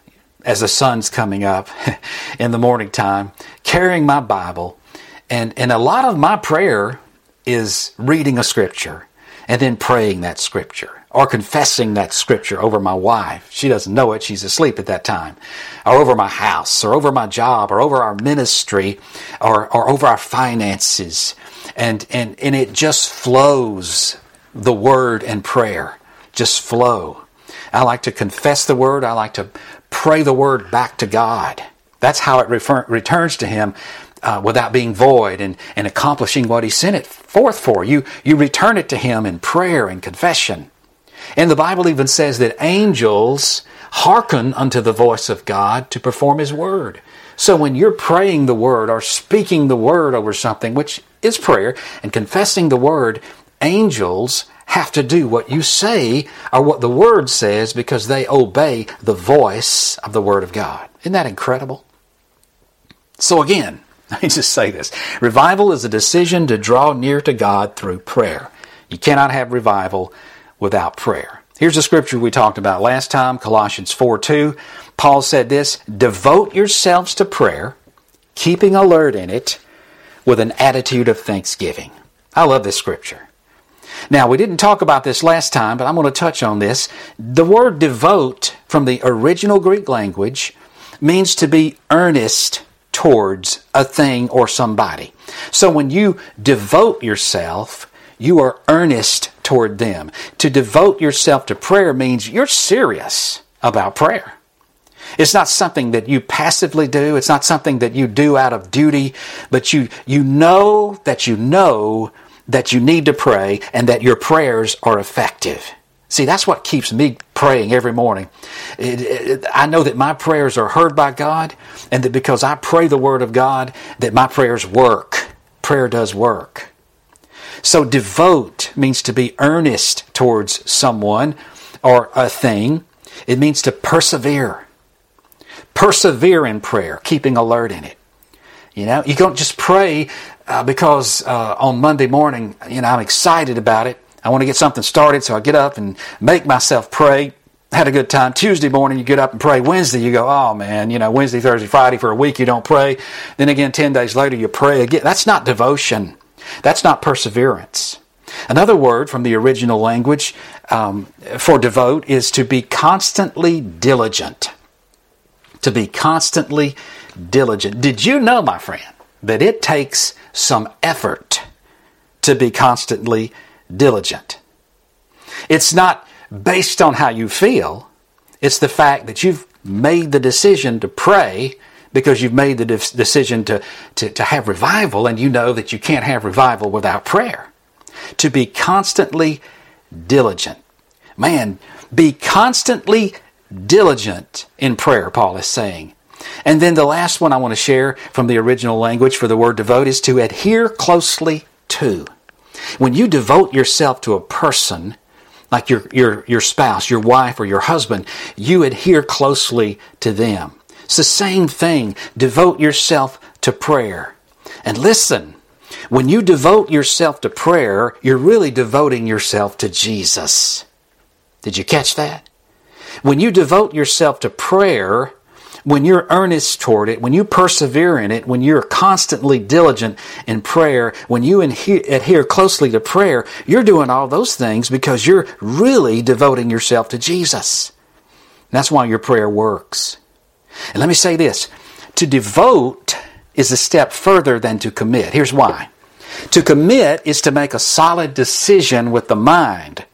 as 0.43 0.61
the 0.61 0.67
sun's 0.67 1.11
coming 1.11 1.43
up 1.43 1.69
in 2.39 2.49
the 2.49 2.57
morning 2.57 2.89
time, 2.89 3.33
carrying 3.61 4.05
my 4.05 4.19
Bible. 4.19 4.79
And, 5.29 5.53
and 5.57 5.71
a 5.71 5.77
lot 5.77 6.05
of 6.05 6.17
my 6.17 6.37
prayer 6.37 6.99
is 7.45 7.93
reading 7.99 8.39
a 8.39 8.43
scripture 8.43 9.07
and 9.47 9.61
then 9.61 9.77
praying 9.77 10.21
that 10.21 10.39
scripture 10.39 11.02
or 11.13 11.27
confessing 11.27 11.93
that 11.93 12.11
scripture 12.11 12.61
over 12.61 12.79
my 12.79 12.93
wife. 12.93 13.47
She 13.51 13.69
doesn't 13.69 13.93
know 13.93 14.11
it, 14.13 14.23
she's 14.23 14.43
asleep 14.43 14.79
at 14.79 14.87
that 14.87 15.03
time. 15.03 15.37
Or 15.85 15.93
over 15.93 16.15
my 16.15 16.27
house, 16.27 16.83
or 16.83 16.93
over 16.93 17.11
my 17.11 17.27
job, 17.27 17.71
or 17.71 17.79
over 17.79 18.01
our 18.01 18.15
ministry, 18.15 18.99
or, 19.39 19.73
or 19.73 19.89
over 19.89 20.07
our 20.07 20.17
finances 20.17 21.35
and, 21.75 22.05
and, 22.09 22.39
and 22.39 22.55
it 22.55 22.73
just 22.73 23.11
flows 23.11 24.17
the 24.53 24.73
word 24.73 25.23
and 25.23 25.43
prayer 25.43 25.97
just 26.33 26.61
flow. 26.61 27.23
I 27.71 27.83
like 27.83 28.01
to 28.03 28.11
confess 28.11 28.65
the 28.65 28.75
Word. 28.75 29.03
I 29.03 29.13
like 29.13 29.35
to 29.35 29.49
pray 29.89 30.23
the 30.23 30.33
Word 30.33 30.69
back 30.71 30.97
to 30.97 31.07
God. 31.07 31.63
That's 31.99 32.19
how 32.19 32.39
it 32.39 32.49
refer- 32.49 32.85
returns 32.89 33.37
to 33.37 33.47
Him 33.47 33.73
uh, 34.21 34.41
without 34.43 34.73
being 34.73 34.93
void 34.93 35.39
and, 35.39 35.55
and 35.75 35.87
accomplishing 35.87 36.47
what 36.47 36.63
He 36.63 36.69
sent 36.69 36.95
it 36.95 37.07
forth 37.07 37.59
for. 37.59 37.83
You, 37.83 38.03
you 38.23 38.35
return 38.35 38.77
it 38.77 38.89
to 38.89 38.97
Him 38.97 39.25
in 39.25 39.39
prayer 39.39 39.87
and 39.87 40.01
confession. 40.01 40.71
And 41.35 41.49
the 41.49 41.55
Bible 41.55 41.87
even 41.87 42.07
says 42.07 42.39
that 42.39 42.55
angels 42.59 43.63
hearken 43.91 44.53
unto 44.55 44.81
the 44.81 44.91
voice 44.91 45.29
of 45.29 45.45
God 45.45 45.91
to 45.91 45.99
perform 45.99 46.39
His 46.39 46.53
word. 46.53 47.01
So 47.35 47.55
when 47.55 47.75
you're 47.75 47.91
praying 47.91 48.45
the 48.45 48.55
word 48.55 48.89
or 48.89 49.01
speaking 49.01 49.67
the 49.67 49.75
word 49.75 50.13
over 50.13 50.33
something, 50.33 50.73
which 50.73 51.01
is 51.21 51.37
prayer, 51.37 51.75
and 52.01 52.13
confessing 52.13 52.69
the 52.69 52.77
word, 52.77 53.21
angels 53.61 54.45
have 54.67 54.91
to 54.91 55.03
do 55.03 55.27
what 55.27 55.49
you 55.49 55.61
say 55.61 56.27
or 56.51 56.61
what 56.61 56.81
the 56.81 56.89
word 56.89 57.29
says 57.29 57.73
because 57.73 58.07
they 58.07 58.27
obey 58.27 58.87
the 59.01 59.13
voice 59.13 59.97
of 59.99 60.13
the 60.13 60.21
word 60.21 60.43
of 60.43 60.51
God. 60.51 60.89
Isn't 61.01 61.13
that 61.13 61.25
incredible? 61.25 61.85
So 63.19 63.41
again, 63.41 63.81
let 64.11 64.23
me 64.23 64.29
just 64.29 64.51
say 64.51 64.71
this. 64.71 64.91
Revival 65.21 65.71
is 65.71 65.85
a 65.85 65.89
decision 65.89 66.47
to 66.47 66.57
draw 66.57 66.93
near 66.93 67.21
to 67.21 67.33
God 67.33 67.75
through 67.75 67.99
prayer. 67.99 68.49
You 68.89 68.97
cannot 68.97 69.31
have 69.31 69.53
revival 69.53 70.13
without 70.63 70.95
prayer. 70.95 71.41
Here's 71.59 71.75
the 71.75 71.81
scripture 71.81 72.17
we 72.17 72.31
talked 72.31 72.57
about 72.57 72.81
last 72.81 73.11
time, 73.11 73.37
Colossians 73.37 73.91
4 73.91 74.17
2. 74.17 74.55
Paul 74.95 75.21
said 75.21 75.49
this 75.49 75.77
Devote 75.85 76.55
yourselves 76.55 77.13
to 77.15 77.25
prayer, 77.25 77.75
keeping 78.33 78.73
alert 78.73 79.13
in 79.13 79.29
it 79.29 79.59
with 80.25 80.39
an 80.39 80.53
attitude 80.53 81.09
of 81.09 81.19
thanksgiving. 81.19 81.91
I 82.33 82.45
love 82.45 82.63
this 82.63 82.77
scripture. 82.77 83.27
Now, 84.09 84.27
we 84.27 84.37
didn't 84.37 84.57
talk 84.57 84.81
about 84.81 85.03
this 85.03 85.21
last 85.21 85.51
time, 85.51 85.77
but 85.77 85.85
I'm 85.85 85.95
going 85.95 86.05
to 86.05 86.11
touch 86.11 86.41
on 86.41 86.59
this. 86.59 86.87
The 87.19 87.45
word 87.45 87.77
devote 87.77 88.55
from 88.65 88.85
the 88.85 89.01
original 89.03 89.59
Greek 89.59 89.89
language 89.89 90.55
means 91.01 91.35
to 91.35 91.47
be 91.47 91.75
earnest 91.91 92.63
towards 92.93 93.65
a 93.73 93.83
thing 93.83 94.29
or 94.29 94.47
somebody. 94.47 95.13
So 95.51 95.69
when 95.69 95.89
you 95.89 96.17
devote 96.41 97.03
yourself, 97.03 97.91
you 98.17 98.39
are 98.39 98.61
earnest 98.69 99.32
toward 99.43 99.77
them. 99.77 100.11
To 100.39 100.49
devote 100.49 101.01
yourself 101.01 101.45
to 101.47 101.55
prayer 101.55 101.93
means 101.93 102.29
you're 102.29 102.47
serious 102.47 103.43
about 103.61 103.95
prayer. 103.95 104.33
It's 105.17 105.33
not 105.33 105.47
something 105.47 105.91
that 105.91 106.07
you 106.09 106.21
passively 106.21 106.87
do. 106.87 107.15
It's 107.15 107.29
not 107.29 107.45
something 107.45 107.79
that 107.79 107.93
you 107.93 108.07
do 108.07 108.37
out 108.37 108.53
of 108.53 108.71
duty, 108.71 109.13
but 109.51 109.73
you, 109.73 109.89
you 110.05 110.23
know 110.23 110.99
that 111.03 111.27
you 111.27 111.37
know 111.37 112.11
that 112.47 112.71
you 112.71 112.79
need 112.79 113.05
to 113.05 113.13
pray 113.13 113.59
and 113.73 113.87
that 113.89 114.01
your 114.01 114.15
prayers 114.15 114.75
are 114.83 114.99
effective. 114.99 115.71
See, 116.09 116.25
that's 116.25 116.45
what 116.45 116.63
keeps 116.63 116.93
me 116.93 117.17
praying 117.33 117.73
every 117.73 117.93
morning. 117.93 118.29
It, 118.77 119.01
it, 119.01 119.45
I 119.53 119.65
know 119.65 119.83
that 119.83 119.97
my 119.97 120.13
prayers 120.13 120.57
are 120.57 120.69
heard 120.69 120.95
by 120.95 121.11
God, 121.11 121.55
and 121.91 122.03
that 122.03 122.11
because 122.11 122.43
I 122.43 122.53
pray 122.53 122.87
the 122.87 122.99
Word 122.99 123.23
of 123.23 123.31
God, 123.31 123.73
that 123.97 124.13
my 124.13 124.27
prayers 124.27 124.65
work. 124.65 125.27
Prayer 125.63 125.87
does 125.87 126.13
work. 126.13 126.72
So, 127.63 127.85
devote 127.85 128.71
means 128.75 129.01
to 129.03 129.13
be 129.13 129.35
earnest 129.39 130.13
towards 130.13 130.69
someone 130.69 131.33
or 131.81 132.11
a 132.13 132.29
thing. 132.29 132.83
It 133.25 133.39
means 133.39 133.61
to 133.61 133.71
persevere. 133.71 134.67
Persevere 135.73 136.45
in 136.45 136.59
prayer, 136.59 136.97
keeping 137.03 137.37
alert 137.37 137.71
in 137.71 137.85
it. 137.85 137.97
You 138.73 138.85
know, 138.85 139.03
you 139.05 139.15
don't 139.15 139.37
just 139.37 139.57
pray 139.57 140.09
uh, 140.45 140.63
because 140.63 141.25
uh, 141.25 141.55
on 141.57 141.79
Monday 141.79 142.07
morning, 142.07 142.55
you 142.69 142.81
know, 142.81 142.89
I'm 142.89 142.99
excited 142.99 143.57
about 143.57 143.87
it. 143.87 143.97
I 144.23 144.29
want 144.29 144.41
to 144.41 144.45
get 144.45 144.57
something 144.57 144.83
started, 144.83 145.23
so 145.23 145.35
I 145.35 145.39
get 145.39 145.55
up 145.55 145.77
and 145.77 145.97
make 146.19 146.45
myself 146.45 146.91
pray. 146.91 147.33
Had 147.71 147.87
a 147.87 147.91
good 147.91 148.09
time. 148.09 148.33
Tuesday 148.33 148.69
morning, 148.69 148.97
you 148.97 149.03
get 149.03 149.19
up 149.19 149.31
and 149.31 149.39
pray. 149.39 149.61
Wednesday, 149.61 149.99
you 149.99 150.11
go, 150.11 150.27
oh 150.27 150.53
man, 150.53 150.89
you 150.89 150.99
know, 150.99 151.11
Wednesday, 151.11 151.39
Thursday, 151.39 151.67
Friday 151.67 151.97
for 151.97 152.11
a 152.11 152.15
week, 152.15 152.39
you 152.39 152.45
don't 152.45 152.65
pray. 152.65 152.97
Then 153.37 153.47
again, 153.47 153.71
10 153.71 153.93
days 153.93 154.15
later, 154.15 154.35
you 154.35 154.47
pray 154.47 154.81
again. 154.81 155.01
That's 155.03 155.25
not 155.25 155.45
devotion. 155.45 156.17
That's 156.61 156.83
not 156.83 157.01
perseverance. 157.01 157.99
Another 158.49 158.75
word 158.75 159.09
from 159.09 159.23
the 159.23 159.35
original 159.35 159.79
language 159.79 160.33
um, 160.69 161.05
for 161.37 161.59
devote 161.59 162.07
is 162.07 162.31
to 162.31 162.43
be 162.43 162.61
constantly 162.61 163.61
diligent. 163.61 164.51
To 165.61 165.71
be 165.71 165.87
constantly 165.87 166.75
diligent. 167.29 167.81
Did 167.81 168.05
you 168.05 168.19
know, 168.19 168.41
my 168.41 168.57
friend, 168.57 168.83
that 169.21 169.41
it 169.41 169.61
takes 169.61 170.13
some 170.31 170.67
effort 170.81 171.41
to 172.21 172.35
be 172.35 172.51
constantly 172.51 173.31
diligent? 173.75 174.39
It's 175.49 175.73
not 175.73 176.07
based 176.31 176.81
on 176.81 176.95
how 176.95 177.09
you 177.09 177.29
feel, 177.29 177.89
it's 178.41 178.59
the 178.59 178.69
fact 178.69 179.05
that 179.07 179.23
you've 179.23 179.47
made 179.63 180.11
the 180.11 180.19
decision 180.19 180.79
to 180.79 180.87
pray 180.87 181.55
because 181.93 182.21
you've 182.21 182.33
made 182.33 182.57
the 182.57 182.65
de- 182.65 182.77
decision 182.77 183.43
to, 183.45 183.61
to, 183.95 184.09
to 184.09 184.23
have 184.23 184.47
revival 184.47 185.07
and 185.07 185.19
you 185.19 185.29
know 185.29 185.53
that 185.53 185.71
you 185.71 185.79
can't 185.79 186.03
have 186.03 186.25
revival 186.25 186.69
without 186.69 187.05
prayer. 187.05 187.51
To 188.17 188.29
be 188.29 188.45
constantly 188.45 189.41
diligent. 190.07 190.59
Man, 191.15 191.59
be 191.93 192.11
constantly 192.11 193.13
diligent 193.65 194.47
in 194.57 194.75
prayer, 194.75 195.09
Paul 195.09 195.37
is 195.37 195.45
saying. 195.45 195.93
And 196.45 196.61
then 196.61 196.73
the 196.73 196.85
last 196.85 197.21
one 197.21 197.33
I 197.33 197.37
want 197.37 197.51
to 197.51 197.55
share 197.55 197.93
from 198.11 198.27
the 198.27 198.37
original 198.37 198.79
language 198.79 199.17
for 199.17 199.27
the 199.27 199.37
word 199.37 199.57
devote 199.57 199.87
is 199.87 200.01
to 200.01 200.19
adhere 200.19 200.69
closely 200.69 201.45
to. 201.69 202.05
When 202.77 202.93
you 202.93 203.07
devote 203.07 203.53
yourself 203.53 204.01
to 204.01 204.13
a 204.13 204.21
person, 204.21 204.95
like 205.51 205.69
your, 205.69 205.83
your, 205.91 206.23
your 206.27 206.41
spouse, 206.41 206.89
your 206.89 206.99
wife, 206.99 207.39
or 207.39 207.45
your 207.45 207.59
husband, 207.61 208.05
you 208.35 208.63
adhere 208.63 209.03
closely 209.03 209.79
to 209.99 210.11
them. 210.11 210.53
It's 210.83 210.97
the 210.97 211.03
same 211.03 211.47
thing. 211.47 211.95
Devote 212.17 212.59
yourself 212.59 213.19
to 213.41 213.51
prayer. 213.51 214.15
And 214.65 214.77
listen, 214.77 215.35
when 215.89 216.09
you 216.09 216.21
devote 216.21 216.69
yourself 216.69 217.21
to 217.21 217.29
prayer, 217.29 217.95
you're 218.01 218.17
really 218.17 218.51
devoting 218.51 219.07
yourself 219.07 219.57
to 219.57 219.69
Jesus. 219.69 220.65
Did 221.41 221.57
you 221.57 221.65
catch 221.65 221.95
that? 221.95 222.29
When 223.01 223.19
you 223.19 223.31
devote 223.31 223.73
yourself 223.73 224.19
to 224.21 224.29
prayer, 224.29 225.13
when 225.63 225.85
you're 225.85 226.07
earnest 226.09 226.61
toward 226.61 226.89
it, 226.89 227.01
when 227.01 227.13
you 227.13 227.23
persevere 227.23 227.97
in 227.97 228.11
it, 228.11 228.27
when 228.27 228.41
you're 228.41 228.61
constantly 228.61 229.39
diligent 229.39 229.97
in 230.27 230.41
prayer, 230.41 230.93
when 231.07 231.23
you 231.23 231.41
adhere 231.41 232.23
closely 232.23 232.69
to 232.71 232.79
prayer, 232.79 233.25
you're 233.45 233.63
doing 233.63 233.89
all 233.89 234.07
those 234.07 234.35
things 234.35 234.69
because 234.69 235.07
you're 235.07 235.27
really 235.41 236.01
devoting 236.01 236.49
yourself 236.49 236.89
to 236.89 236.97
Jesus. 236.97 237.71
That's 238.51 238.71
why 238.71 238.85
your 238.85 238.99
prayer 238.99 239.29
works. 239.29 239.97
And 240.69 240.79
let 240.79 240.87
me 240.87 240.95
say 240.95 241.15
this 241.15 241.49
to 241.95 242.07
devote 242.07 242.97
is 243.35 243.51
a 243.51 243.57
step 243.57 243.91
further 243.91 244.39
than 244.39 244.59
to 244.59 244.71
commit. 244.71 245.13
Here's 245.13 245.33
why. 245.33 245.69
To 246.31 246.41
commit 246.41 247.01
is 247.05 247.21
to 247.21 247.31
make 247.31 247.53
a 247.53 247.59
solid 247.59 248.13
decision 248.13 248.91
with 248.91 249.07
the 249.07 249.15
mind. 249.15 249.85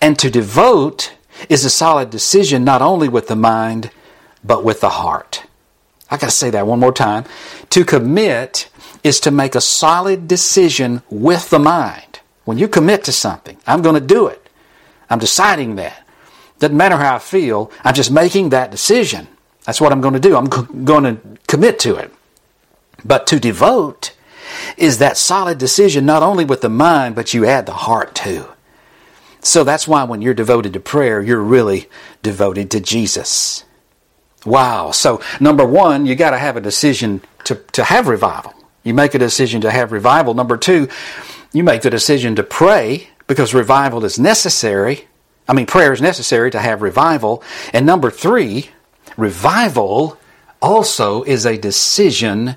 And 0.00 0.18
to 0.18 0.30
devote 0.30 1.14
is 1.48 1.64
a 1.64 1.70
solid 1.70 2.10
decision 2.10 2.64
not 2.64 2.82
only 2.82 3.08
with 3.08 3.28
the 3.28 3.36
mind, 3.36 3.90
but 4.44 4.64
with 4.64 4.80
the 4.80 4.90
heart. 4.90 5.44
I 6.10 6.16
got 6.16 6.26
to 6.26 6.36
say 6.36 6.50
that 6.50 6.66
one 6.66 6.80
more 6.80 6.92
time. 6.92 7.24
To 7.70 7.84
commit 7.84 8.68
is 9.02 9.20
to 9.20 9.30
make 9.30 9.54
a 9.54 9.60
solid 9.60 10.28
decision 10.28 11.02
with 11.10 11.50
the 11.50 11.58
mind. 11.58 12.20
When 12.44 12.58
you 12.58 12.68
commit 12.68 13.04
to 13.04 13.12
something, 13.12 13.56
I'm 13.66 13.82
going 13.82 13.94
to 13.94 14.06
do 14.06 14.26
it. 14.26 14.48
I'm 15.08 15.18
deciding 15.18 15.76
that. 15.76 16.06
Doesn't 16.58 16.76
matter 16.76 16.96
how 16.96 17.16
I 17.16 17.18
feel, 17.18 17.70
I'm 17.82 17.94
just 17.94 18.10
making 18.10 18.50
that 18.50 18.70
decision. 18.70 19.28
That's 19.64 19.80
what 19.80 19.92
I'm 19.92 20.00
going 20.00 20.14
to 20.14 20.20
do. 20.20 20.36
I'm 20.36 20.84
going 20.84 21.04
to 21.04 21.20
commit 21.46 21.78
to 21.80 21.96
it. 21.96 22.12
But 23.04 23.26
to 23.28 23.40
devote 23.40 24.14
is 24.76 24.98
that 24.98 25.16
solid 25.16 25.58
decision 25.58 26.06
not 26.06 26.22
only 26.22 26.44
with 26.44 26.60
the 26.60 26.68
mind, 26.68 27.14
but 27.14 27.34
you 27.34 27.44
add 27.46 27.66
the 27.66 27.72
heart 27.72 28.14
too. 28.14 28.46
So 29.40 29.62
that's 29.64 29.86
why 29.86 30.04
when 30.04 30.22
you're 30.22 30.34
devoted 30.34 30.72
to 30.72 30.80
prayer, 30.80 31.20
you're 31.20 31.42
really 31.42 31.88
devoted 32.22 32.70
to 32.72 32.80
Jesus. 32.80 33.64
Wow. 34.46 34.90
So, 34.90 35.22
number 35.40 35.64
one, 35.64 36.06
you 36.06 36.14
got 36.14 36.30
to 36.30 36.38
have 36.38 36.56
a 36.56 36.60
decision 36.60 37.22
to, 37.44 37.56
to 37.72 37.84
have 37.84 38.08
revival. 38.08 38.54
You 38.82 38.94
make 38.94 39.14
a 39.14 39.18
decision 39.18 39.60
to 39.62 39.70
have 39.70 39.92
revival. 39.92 40.34
Number 40.34 40.56
two, 40.56 40.88
you 41.52 41.62
make 41.62 41.82
the 41.82 41.90
decision 41.90 42.36
to 42.36 42.42
pray 42.42 43.08
because 43.26 43.54
revival 43.54 44.04
is 44.04 44.18
necessary. 44.18 45.08
I 45.48 45.52
mean, 45.52 45.66
prayer 45.66 45.92
is 45.92 46.02
necessary 46.02 46.50
to 46.50 46.58
have 46.58 46.82
revival. 46.82 47.42
And 47.72 47.86
number 47.86 48.10
three, 48.10 48.70
Revival 49.16 50.18
also 50.60 51.22
is 51.22 51.46
a 51.46 51.58
decision 51.58 52.56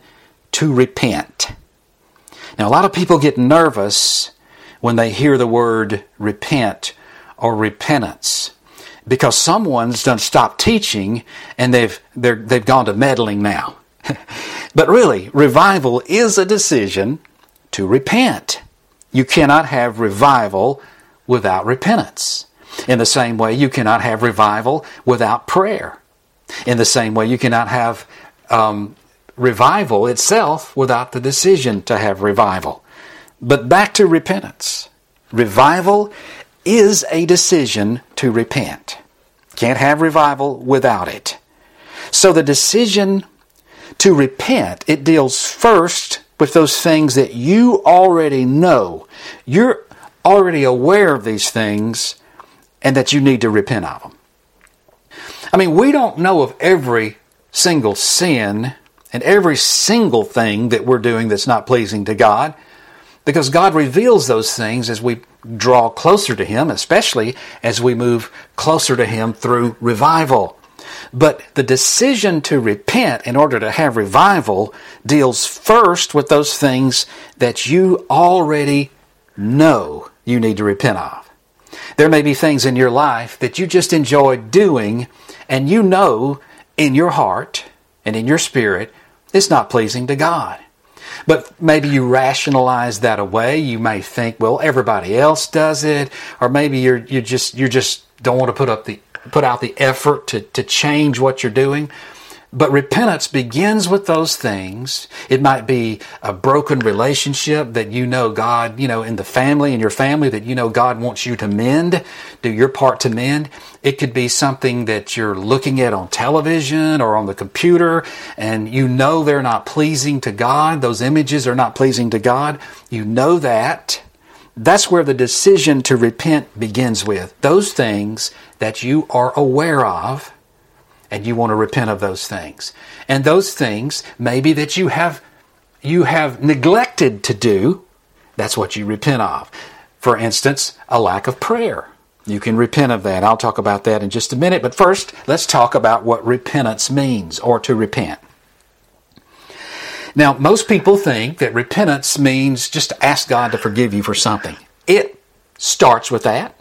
to 0.53 0.73
repent. 0.73 1.49
Now, 2.57 2.67
a 2.67 2.71
lot 2.71 2.85
of 2.85 2.93
people 2.93 3.19
get 3.19 3.37
nervous 3.37 4.31
when 4.79 4.95
they 4.95 5.11
hear 5.11 5.37
the 5.37 5.47
word 5.47 6.03
repent 6.17 6.93
or 7.37 7.55
repentance 7.55 8.51
because 9.07 9.37
someone's 9.37 10.03
done 10.03 10.19
stopped 10.19 10.59
teaching 10.59 11.23
and 11.57 11.73
they've, 11.73 11.99
they've 12.15 12.65
gone 12.65 12.85
to 12.85 12.93
meddling 12.93 13.41
now. 13.41 13.77
but 14.75 14.87
really, 14.87 15.29
revival 15.33 16.01
is 16.07 16.37
a 16.37 16.45
decision 16.45 17.19
to 17.71 17.85
repent. 17.85 18.61
You 19.11 19.25
cannot 19.25 19.67
have 19.67 19.99
revival 19.99 20.81
without 21.25 21.65
repentance. 21.65 22.45
In 22.87 22.99
the 22.99 23.05
same 23.05 23.37
way, 23.37 23.53
you 23.53 23.69
cannot 23.69 24.01
have 24.01 24.21
revival 24.21 24.85
without 25.05 25.47
prayer. 25.47 26.01
In 26.65 26.77
the 26.77 26.85
same 26.85 27.13
way, 27.13 27.25
you 27.25 27.37
cannot 27.37 27.67
have 27.67 28.07
um, 28.49 28.95
revival 29.35 30.07
itself 30.07 30.75
without 30.75 31.11
the 31.11 31.19
decision 31.19 31.81
to 31.83 31.97
have 31.97 32.21
revival. 32.21 32.83
But 33.41 33.69
back 33.69 33.93
to 33.95 34.07
repentance. 34.07 34.89
Revival 35.31 36.11
is 36.65 37.05
a 37.11 37.25
decision 37.25 38.01
to 38.15 38.31
repent. 38.31 38.97
Can't 39.55 39.77
have 39.77 40.01
revival 40.01 40.57
without 40.57 41.07
it. 41.07 41.37
So 42.11 42.33
the 42.33 42.43
decision 42.43 43.25
to 43.99 44.13
repent, 44.13 44.83
it 44.87 45.03
deals 45.03 45.45
first 45.47 46.21
with 46.39 46.53
those 46.53 46.79
things 46.79 47.15
that 47.15 47.33
you 47.33 47.83
already 47.83 48.45
know. 48.45 49.07
You're 49.45 49.85
already 50.23 50.63
aware 50.63 51.15
of 51.15 51.23
these 51.23 51.49
things 51.49 52.15
and 52.81 52.95
that 52.95 53.13
you 53.13 53.21
need 53.21 53.41
to 53.41 53.49
repent 53.49 53.85
of 53.85 54.03
them. 54.03 54.16
I 55.51 55.57
mean, 55.57 55.75
we 55.75 55.91
don't 55.91 56.19
know 56.19 56.41
of 56.41 56.55
every 56.59 57.17
single 57.51 57.95
sin 57.95 58.73
and 59.13 59.23
every 59.23 59.55
single 59.55 60.23
thing 60.23 60.69
that 60.69 60.85
we're 60.85 60.99
doing 60.99 61.27
that's 61.27 61.47
not 61.47 61.65
pleasing 61.65 62.05
to 62.05 62.15
God 62.15 62.53
because 63.25 63.49
God 63.49 63.73
reveals 63.73 64.27
those 64.27 64.55
things 64.55 64.89
as 64.89 65.01
we 65.01 65.21
draw 65.57 65.89
closer 65.89 66.35
to 66.35 66.45
Him, 66.45 66.69
especially 66.69 67.35
as 67.63 67.81
we 67.81 67.93
move 67.93 68.31
closer 68.55 68.95
to 68.95 69.05
Him 69.05 69.33
through 69.33 69.75
revival. 69.81 70.57
But 71.13 71.43
the 71.53 71.63
decision 71.63 72.41
to 72.43 72.59
repent 72.59 73.25
in 73.25 73.35
order 73.35 73.59
to 73.59 73.71
have 73.71 73.97
revival 73.97 74.73
deals 75.05 75.45
first 75.45 76.13
with 76.13 76.29
those 76.29 76.57
things 76.57 77.05
that 77.37 77.67
you 77.67 78.05
already 78.09 78.91
know 79.35 80.09
you 80.25 80.39
need 80.39 80.57
to 80.57 80.63
repent 80.63 80.97
of. 80.97 81.29
There 81.97 82.09
may 82.09 82.21
be 82.21 82.33
things 82.33 82.65
in 82.65 82.75
your 82.75 82.91
life 82.91 83.39
that 83.39 83.57
you 83.59 83.67
just 83.67 83.93
enjoy 83.93 84.37
doing, 84.37 85.07
and 85.49 85.69
you 85.69 85.83
know 85.83 86.39
in 86.75 86.95
your 86.95 87.09
heart 87.11 87.65
and 88.05 88.15
in 88.15 88.27
your 88.27 88.37
spirit 88.37 88.93
it's 89.33 89.49
not 89.49 89.69
pleasing 89.69 90.07
to 90.07 90.15
God. 90.15 90.59
But 91.25 91.61
maybe 91.61 91.89
you 91.89 92.07
rationalize 92.07 93.01
that 93.01 93.19
away. 93.19 93.57
You 93.57 93.79
may 93.79 94.01
think, 94.01 94.39
well, 94.39 94.59
everybody 94.61 95.17
else 95.17 95.47
does 95.47 95.83
it, 95.83 96.11
or 96.39 96.49
maybe 96.49 96.79
you're 96.79 96.97
you 96.97 97.21
just 97.21 97.53
you 97.55 97.67
just 97.67 98.03
don't 98.21 98.37
want 98.37 98.49
to 98.49 98.53
put 98.53 98.69
up 98.69 98.85
the 98.85 98.99
put 99.31 99.43
out 99.43 99.61
the 99.61 99.73
effort 99.77 100.27
to, 100.27 100.41
to 100.41 100.63
change 100.63 101.19
what 101.19 101.43
you're 101.43 101.51
doing. 101.51 101.89
But 102.53 102.71
repentance 102.71 103.27
begins 103.27 103.89
with 103.89 104.05
those 104.05 104.37
things. 104.37 105.09
It 105.29 105.41
might 105.41 105.67
be 105.67 105.99
a 106.21 106.31
broken 106.31 106.79
relationship 106.79 107.73
that 107.73 107.91
you 107.91 108.07
know 108.07 108.31
God, 108.31 108.79
you 108.79 108.87
know, 108.87 109.03
in 109.03 109.17
the 109.17 109.25
family, 109.25 109.73
in 109.73 109.81
your 109.81 109.89
family, 109.89 110.29
that 110.29 110.43
you 110.43 110.55
know 110.55 110.69
God 110.69 111.01
wants 111.01 111.25
you 111.25 111.35
to 111.35 111.47
mend, 111.47 112.03
do 112.41 112.49
your 112.49 112.69
part 112.69 113.01
to 113.01 113.09
mend. 113.09 113.49
It 113.83 113.97
could 113.99 114.13
be 114.13 114.29
something 114.29 114.85
that 114.85 115.17
you're 115.17 115.35
looking 115.35 115.81
at 115.81 115.93
on 115.93 116.07
television 116.07 117.01
or 117.01 117.17
on 117.17 117.25
the 117.25 117.35
computer 117.35 118.05
and 118.37 118.73
you 118.73 118.87
know 118.87 119.25
they're 119.25 119.43
not 119.43 119.65
pleasing 119.65 120.21
to 120.21 120.31
God. 120.31 120.81
Those 120.81 121.01
images 121.01 121.47
are 121.47 121.55
not 121.55 121.75
pleasing 121.75 122.09
to 122.11 122.19
God. 122.19 122.59
You 122.89 123.03
know 123.03 123.39
that. 123.39 124.01
That's 124.55 124.89
where 124.89 125.03
the 125.03 125.13
decision 125.13 125.83
to 125.83 125.95
repent 125.97 126.57
begins 126.59 127.05
with. 127.05 127.39
Those 127.41 127.73
things 127.73 128.31
that 128.57 128.81
you 128.81 129.05
are 129.09 129.31
aware 129.37 129.85
of 129.85 130.31
and 131.09 131.25
you 131.25 131.35
want 131.35 131.51
to 131.51 131.55
repent 131.55 131.89
of 131.89 131.99
those 131.99 132.27
things. 132.27 132.73
And 133.07 133.23
those 133.23 133.53
things 133.53 134.03
maybe 134.19 134.53
that 134.53 134.77
you 134.77 134.89
have 134.89 135.21
you 135.81 136.03
have 136.03 136.43
neglected 136.43 137.23
to 137.23 137.33
do, 137.33 137.85
that's 138.35 138.57
what 138.57 138.75
you 138.75 138.85
repent 138.85 139.21
of. 139.21 139.49
For 139.99 140.17
instance, 140.17 140.77
a 140.89 140.99
lack 140.99 141.27
of 141.27 141.39
prayer. 141.39 141.89
You 142.25 142.39
can 142.39 142.57
repent 142.57 142.91
of 142.91 143.03
that. 143.03 143.23
I'll 143.23 143.37
talk 143.37 143.57
about 143.57 143.85
that 143.85 144.03
in 144.03 144.09
just 144.09 144.33
a 144.33 144.35
minute, 144.35 144.61
but 144.61 144.75
first, 144.75 145.13
let's 145.27 145.45
talk 145.45 145.75
about 145.75 146.03
what 146.03 146.25
repentance 146.25 146.91
means 146.91 147.39
or 147.39 147.59
to 147.61 147.73
repent. 147.73 148.19
Now, 150.13 150.33
most 150.33 150.67
people 150.67 150.97
think 150.97 151.37
that 151.37 151.53
repentance 151.53 152.17
means 152.17 152.69
just 152.69 152.91
ask 153.01 153.29
God 153.29 153.51
to 153.51 153.57
forgive 153.57 153.93
you 153.93 154.03
for 154.03 154.15
something. 154.15 154.57
It 154.87 155.21
starts 155.57 156.11
with 156.11 156.23
that. 156.23 156.59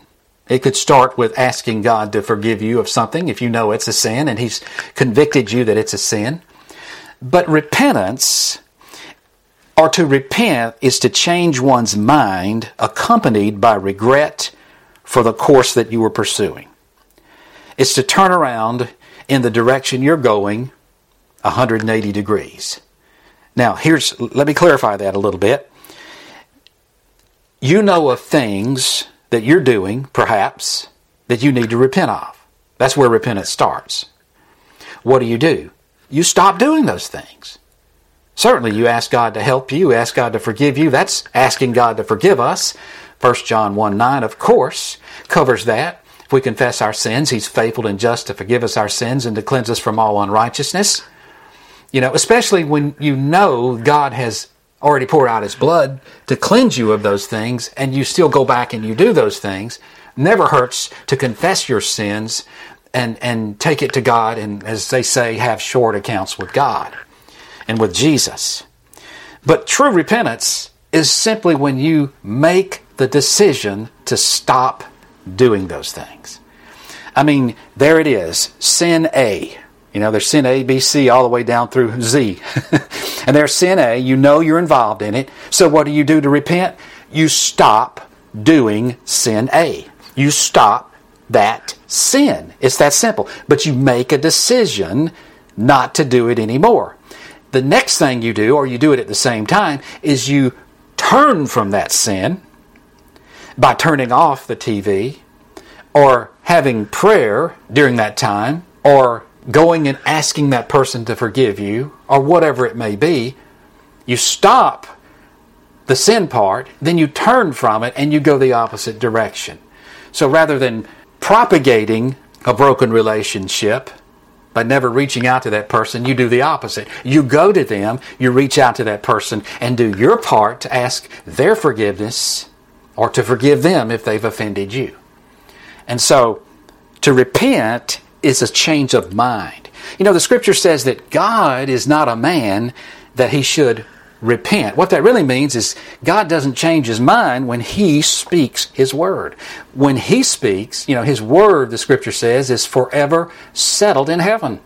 It 0.48 0.62
could 0.62 0.76
start 0.76 1.18
with 1.18 1.38
asking 1.38 1.82
God 1.82 2.12
to 2.12 2.22
forgive 2.22 2.62
you 2.62 2.78
of 2.78 2.88
something 2.88 3.28
if 3.28 3.42
you 3.42 3.48
know 3.48 3.72
it's 3.72 3.88
a 3.88 3.92
sin 3.92 4.28
and 4.28 4.38
He's 4.38 4.60
convicted 4.94 5.50
you 5.52 5.64
that 5.64 5.76
it's 5.76 5.92
a 5.92 5.98
sin. 5.98 6.42
But 7.20 7.48
repentance, 7.48 8.60
or 9.76 9.88
to 9.90 10.06
repent, 10.06 10.76
is 10.80 10.98
to 11.00 11.08
change 11.08 11.58
one's 11.60 11.96
mind 11.96 12.70
accompanied 12.78 13.60
by 13.60 13.74
regret 13.74 14.54
for 15.02 15.22
the 15.22 15.32
course 15.32 15.74
that 15.74 15.90
you 15.90 16.00
were 16.00 16.10
pursuing. 16.10 16.68
It's 17.76 17.94
to 17.94 18.02
turn 18.02 18.30
around 18.30 18.88
in 19.28 19.42
the 19.42 19.50
direction 19.50 20.02
you're 20.02 20.16
going 20.16 20.70
180 21.42 22.12
degrees. 22.12 22.80
Now, 23.54 23.74
here's 23.74 24.18
let 24.20 24.46
me 24.46 24.54
clarify 24.54 24.96
that 24.96 25.14
a 25.14 25.18
little 25.18 25.40
bit. 25.40 25.70
You 27.60 27.82
know 27.82 28.10
of 28.10 28.20
things 28.20 29.06
that 29.30 29.42
you're 29.42 29.60
doing, 29.60 30.04
perhaps, 30.12 30.88
that 31.28 31.42
you 31.42 31.52
need 31.52 31.70
to 31.70 31.76
repent 31.76 32.10
of. 32.10 32.46
That's 32.78 32.96
where 32.96 33.08
repentance 33.08 33.50
starts. 33.50 34.06
What 35.02 35.20
do 35.20 35.26
you 35.26 35.38
do? 35.38 35.70
You 36.10 36.22
stop 36.22 36.58
doing 36.58 36.86
those 36.86 37.08
things. 37.08 37.58
Certainly, 38.34 38.76
you 38.76 38.86
ask 38.86 39.10
God 39.10 39.34
to 39.34 39.42
help 39.42 39.72
you, 39.72 39.92
ask 39.92 40.14
God 40.14 40.34
to 40.34 40.38
forgive 40.38 40.76
you. 40.76 40.90
That's 40.90 41.24
asking 41.32 41.72
God 41.72 41.96
to 41.96 42.04
forgive 42.04 42.38
us. 42.38 42.76
1 43.20 43.34
John 43.46 43.74
1 43.74 43.96
9, 43.96 44.22
of 44.22 44.38
course, 44.38 44.98
covers 45.28 45.64
that. 45.64 46.04
If 46.24 46.32
we 46.32 46.40
confess 46.40 46.82
our 46.82 46.92
sins, 46.92 47.30
He's 47.30 47.48
faithful 47.48 47.86
and 47.86 47.98
just 47.98 48.26
to 48.26 48.34
forgive 48.34 48.62
us 48.62 48.76
our 48.76 48.88
sins 48.88 49.24
and 49.24 49.34
to 49.36 49.42
cleanse 49.42 49.70
us 49.70 49.78
from 49.78 49.98
all 49.98 50.22
unrighteousness. 50.22 51.02
You 51.92 52.00
know, 52.02 52.12
especially 52.12 52.62
when 52.64 52.94
you 52.98 53.16
know 53.16 53.78
God 53.78 54.12
has 54.12 54.48
already 54.82 55.06
poured 55.06 55.28
out 55.28 55.42
his 55.42 55.54
blood 55.54 56.00
to 56.26 56.36
cleanse 56.36 56.76
you 56.76 56.92
of 56.92 57.02
those 57.02 57.26
things, 57.26 57.68
and 57.76 57.94
you 57.94 58.04
still 58.04 58.28
go 58.28 58.44
back 58.44 58.72
and 58.72 58.84
you 58.84 58.94
do 58.94 59.12
those 59.12 59.38
things, 59.38 59.78
never 60.16 60.46
hurts 60.46 60.90
to 61.06 61.16
confess 61.16 61.68
your 61.68 61.80
sins 61.80 62.44
and, 62.94 63.18
and 63.22 63.60
take 63.60 63.82
it 63.82 63.92
to 63.92 64.00
God 64.00 64.38
and, 64.38 64.64
as 64.64 64.88
they 64.90 65.02
say, 65.02 65.34
have 65.34 65.60
short 65.60 65.94
accounts 65.94 66.38
with 66.38 66.52
God 66.52 66.94
and 67.68 67.78
with 67.78 67.94
Jesus. 67.94 68.64
But 69.44 69.66
true 69.66 69.90
repentance 69.90 70.70
is 70.92 71.10
simply 71.10 71.54
when 71.54 71.78
you 71.78 72.12
make 72.22 72.82
the 72.96 73.06
decision 73.06 73.90
to 74.06 74.16
stop 74.16 74.84
doing 75.34 75.68
those 75.68 75.92
things. 75.92 76.40
I 77.14 77.22
mean, 77.22 77.56
there 77.76 78.00
it 78.00 78.06
is 78.06 78.52
sin 78.58 79.08
A. 79.14 79.58
You 79.96 80.00
know, 80.00 80.10
there's 80.10 80.26
sin 80.26 80.44
A, 80.44 80.62
B, 80.62 80.78
C, 80.78 81.08
all 81.08 81.22
the 81.22 81.30
way 81.30 81.42
down 81.42 81.70
through 81.70 82.02
Z. 82.02 82.38
and 83.26 83.34
there's 83.34 83.54
sin 83.54 83.78
A, 83.78 83.96
you 83.96 84.14
know 84.14 84.40
you're 84.40 84.58
involved 84.58 85.00
in 85.00 85.14
it. 85.14 85.30
So 85.48 85.70
what 85.70 85.86
do 85.86 85.90
you 85.90 86.04
do 86.04 86.20
to 86.20 86.28
repent? 86.28 86.76
You 87.10 87.28
stop 87.28 88.10
doing 88.38 88.98
sin 89.06 89.48
A. 89.54 89.86
You 90.14 90.30
stop 90.30 90.94
that 91.30 91.78
sin. 91.86 92.52
It's 92.60 92.76
that 92.76 92.92
simple. 92.92 93.26
But 93.48 93.64
you 93.64 93.72
make 93.72 94.12
a 94.12 94.18
decision 94.18 95.12
not 95.56 95.94
to 95.94 96.04
do 96.04 96.28
it 96.28 96.38
anymore. 96.38 96.98
The 97.52 97.62
next 97.62 97.96
thing 97.96 98.20
you 98.20 98.34
do, 98.34 98.54
or 98.54 98.66
you 98.66 98.76
do 98.76 98.92
it 98.92 99.00
at 99.00 99.08
the 99.08 99.14
same 99.14 99.46
time, 99.46 99.80
is 100.02 100.28
you 100.28 100.52
turn 100.98 101.46
from 101.46 101.70
that 101.70 101.90
sin 101.90 102.42
by 103.56 103.72
turning 103.72 104.12
off 104.12 104.46
the 104.46 104.56
TV 104.56 105.20
or 105.94 106.32
having 106.42 106.84
prayer 106.84 107.56
during 107.72 107.96
that 107.96 108.18
time 108.18 108.66
or 108.84 109.24
going 109.50 109.86
and 109.86 109.98
asking 110.04 110.50
that 110.50 110.68
person 110.68 111.04
to 111.04 111.16
forgive 111.16 111.58
you, 111.58 111.96
or 112.08 112.20
whatever 112.20 112.66
it 112.66 112.76
may 112.76 112.96
be, 112.96 113.36
you 114.04 114.16
stop 114.16 114.86
the 115.86 115.96
sin 115.96 116.28
part, 116.28 116.68
then 116.80 116.98
you 116.98 117.06
turn 117.06 117.52
from 117.52 117.82
it 117.82 117.94
and 117.96 118.12
you 118.12 118.20
go 118.20 118.38
the 118.38 118.52
opposite 118.52 118.98
direction. 118.98 119.58
So 120.12 120.28
rather 120.28 120.58
than 120.58 120.86
propagating 121.20 122.16
a 122.44 122.54
broken 122.54 122.92
relationship 122.92 123.90
by 124.52 124.62
never 124.62 124.88
reaching 124.88 125.26
out 125.26 125.42
to 125.42 125.50
that 125.50 125.68
person, 125.68 126.04
you 126.04 126.14
do 126.14 126.28
the 126.28 126.42
opposite. 126.42 126.88
You 127.04 127.22
go 127.22 127.52
to 127.52 127.64
them, 127.64 128.00
you 128.18 128.30
reach 128.30 128.58
out 128.58 128.76
to 128.76 128.84
that 128.84 129.02
person, 129.02 129.44
and 129.60 129.76
do 129.76 129.96
your 129.96 130.16
part 130.16 130.60
to 130.62 130.74
ask 130.74 131.08
their 131.24 131.54
forgiveness 131.54 132.48
or 132.96 133.10
to 133.10 133.22
forgive 133.22 133.62
them 133.62 133.90
if 133.90 134.04
they've 134.04 134.24
offended 134.24 134.72
you. 134.72 134.96
And 135.86 136.00
so 136.00 136.42
to 137.02 137.12
repent 137.12 138.00
is 138.26 138.42
a 138.42 138.48
change 138.48 138.92
of 138.94 139.14
mind. 139.14 139.70
You 139.98 140.04
know, 140.04 140.12
the 140.12 140.20
scripture 140.20 140.54
says 140.54 140.84
that 140.84 141.10
God 141.10 141.68
is 141.68 141.86
not 141.86 142.08
a 142.08 142.16
man 142.16 142.74
that 143.14 143.30
he 143.30 143.42
should 143.42 143.84
repent. 144.20 144.76
What 144.76 144.90
that 144.90 145.02
really 145.02 145.22
means 145.22 145.54
is 145.54 145.76
God 146.02 146.28
doesn't 146.28 146.54
change 146.54 146.86
his 146.86 147.00
mind 147.00 147.48
when 147.48 147.60
he 147.60 148.02
speaks 148.02 148.70
his 148.72 148.92
word. 148.92 149.34
When 149.74 149.96
he 149.96 150.22
speaks, 150.22 150.88
you 150.88 150.94
know, 150.94 151.02
his 151.02 151.22
word, 151.22 151.70
the 151.70 151.78
scripture 151.78 152.12
says, 152.12 152.50
is 152.50 152.66
forever 152.66 153.30
settled 153.52 154.10
in 154.10 154.20
heaven. 154.20 154.60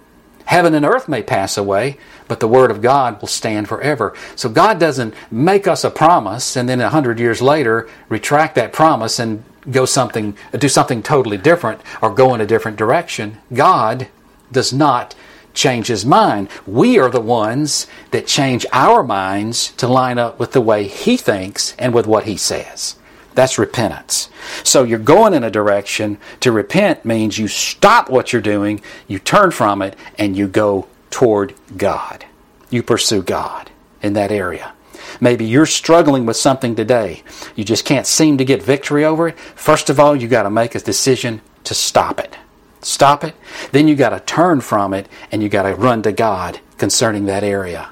Heaven 0.46 0.75
and 0.75 0.85
earth 0.85 1.09
may 1.09 1.23
pass 1.23 1.57
away, 1.57 1.99
but 2.27 2.40
the 2.40 2.49
word 2.49 2.70
of 2.70 2.83
God 2.83 3.20
will 3.20 3.29
stand 3.29 3.68
forever. 3.68 4.14
So 4.35 4.49
God 4.49 4.81
doesn't 4.81 5.14
make 5.31 5.68
us 5.68 5.85
a 5.85 5.90
promise 5.90 6.57
and 6.57 6.68
then 6.68 6.81
a 6.81 6.88
hundred 6.88 7.20
years 7.20 7.40
later 7.40 7.88
retract 8.09 8.57
that 8.57 8.73
promise 8.73 9.18
and 9.18 9.44
go 9.70 9.85
something, 9.85 10.37
do 10.59 10.68
something 10.68 11.03
totally 11.03 11.37
different 11.37 11.81
or 12.01 12.14
go 12.14 12.35
in 12.35 12.40
a 12.40 12.46
different 12.46 12.77
direction. 12.77 13.38
God 13.53 14.09
does 14.53 14.73
not 14.73 15.14
change 15.55 15.88
his 15.88 16.07
mind. 16.07 16.49
We 16.66 16.99
are 16.99 17.11
the 17.11 17.20
ones 17.20 17.87
that 18.12 18.27
change 18.27 18.64
our 18.73 19.03
minds 19.03 19.73
to 19.73 19.88
line 19.88 20.18
up 20.18 20.38
with 20.38 20.53
the 20.53 20.61
way 20.61 20.87
he 20.87 21.16
thinks 21.16 21.75
and 21.79 21.92
with 21.92 22.07
what 22.07 22.25
he 22.25 22.37
says. 22.37 22.96
That's 23.35 23.59
repentance. 23.59 24.29
So 24.64 24.83
you're 24.83 24.99
going 24.99 25.35
in 25.35 25.44
a 25.44 25.51
direction. 25.51 26.18
To 26.40 26.53
repent 26.53 27.05
means 27.05 27.38
you 27.38 27.49
stop 27.49 28.11
what 28.11 28.33
you're 28.33 28.42
doing, 28.42 28.81
you 29.07 29.18
turn 29.18 29.51
from 29.51 29.83
it, 29.83 29.96
and 30.18 30.37
you 30.37 30.49
go 30.49 30.88
toward 31.11 31.55
God. 31.77 32.25
You 32.70 32.83
pursue 32.83 33.23
God 33.23 33.70
in 34.03 34.14
that 34.14 34.33
area. 34.33 34.73
Maybe 35.20 35.44
you're 35.44 35.66
struggling 35.66 36.27
with 36.27 36.37
something 36.37 36.75
today. 36.75 37.23
You 37.57 37.64
just 37.64 37.85
can't 37.85 38.07
seem 38.07 38.38
to 38.38 38.44
get 38.44 38.62
victory 38.62 39.05
over 39.05 39.29
it. 39.29 39.38
First 39.38 39.90
of 39.90 39.99
all, 39.99 40.14
you 40.14 40.29
got 40.29 40.44
to 40.44 40.51
make 40.51 40.75
a 40.75 40.81
decision 40.81 41.40
to 41.64 41.75
stop 41.75 42.20
it. 42.20 42.37
Stop 42.83 43.25
it. 43.25 43.35
Then 43.73 43.88
you 43.88 43.94
got 43.94 44.11
to 44.11 44.20
turn 44.20 44.61
from 44.61 44.94
it 44.94 45.09
and 45.31 45.42
you 45.42 45.49
got 45.49 45.64
to 45.64 45.75
run 45.75 46.03
to 46.03 46.12
God 46.12 46.61
concerning 46.79 47.27
that 47.27 47.44
area. 47.44 47.90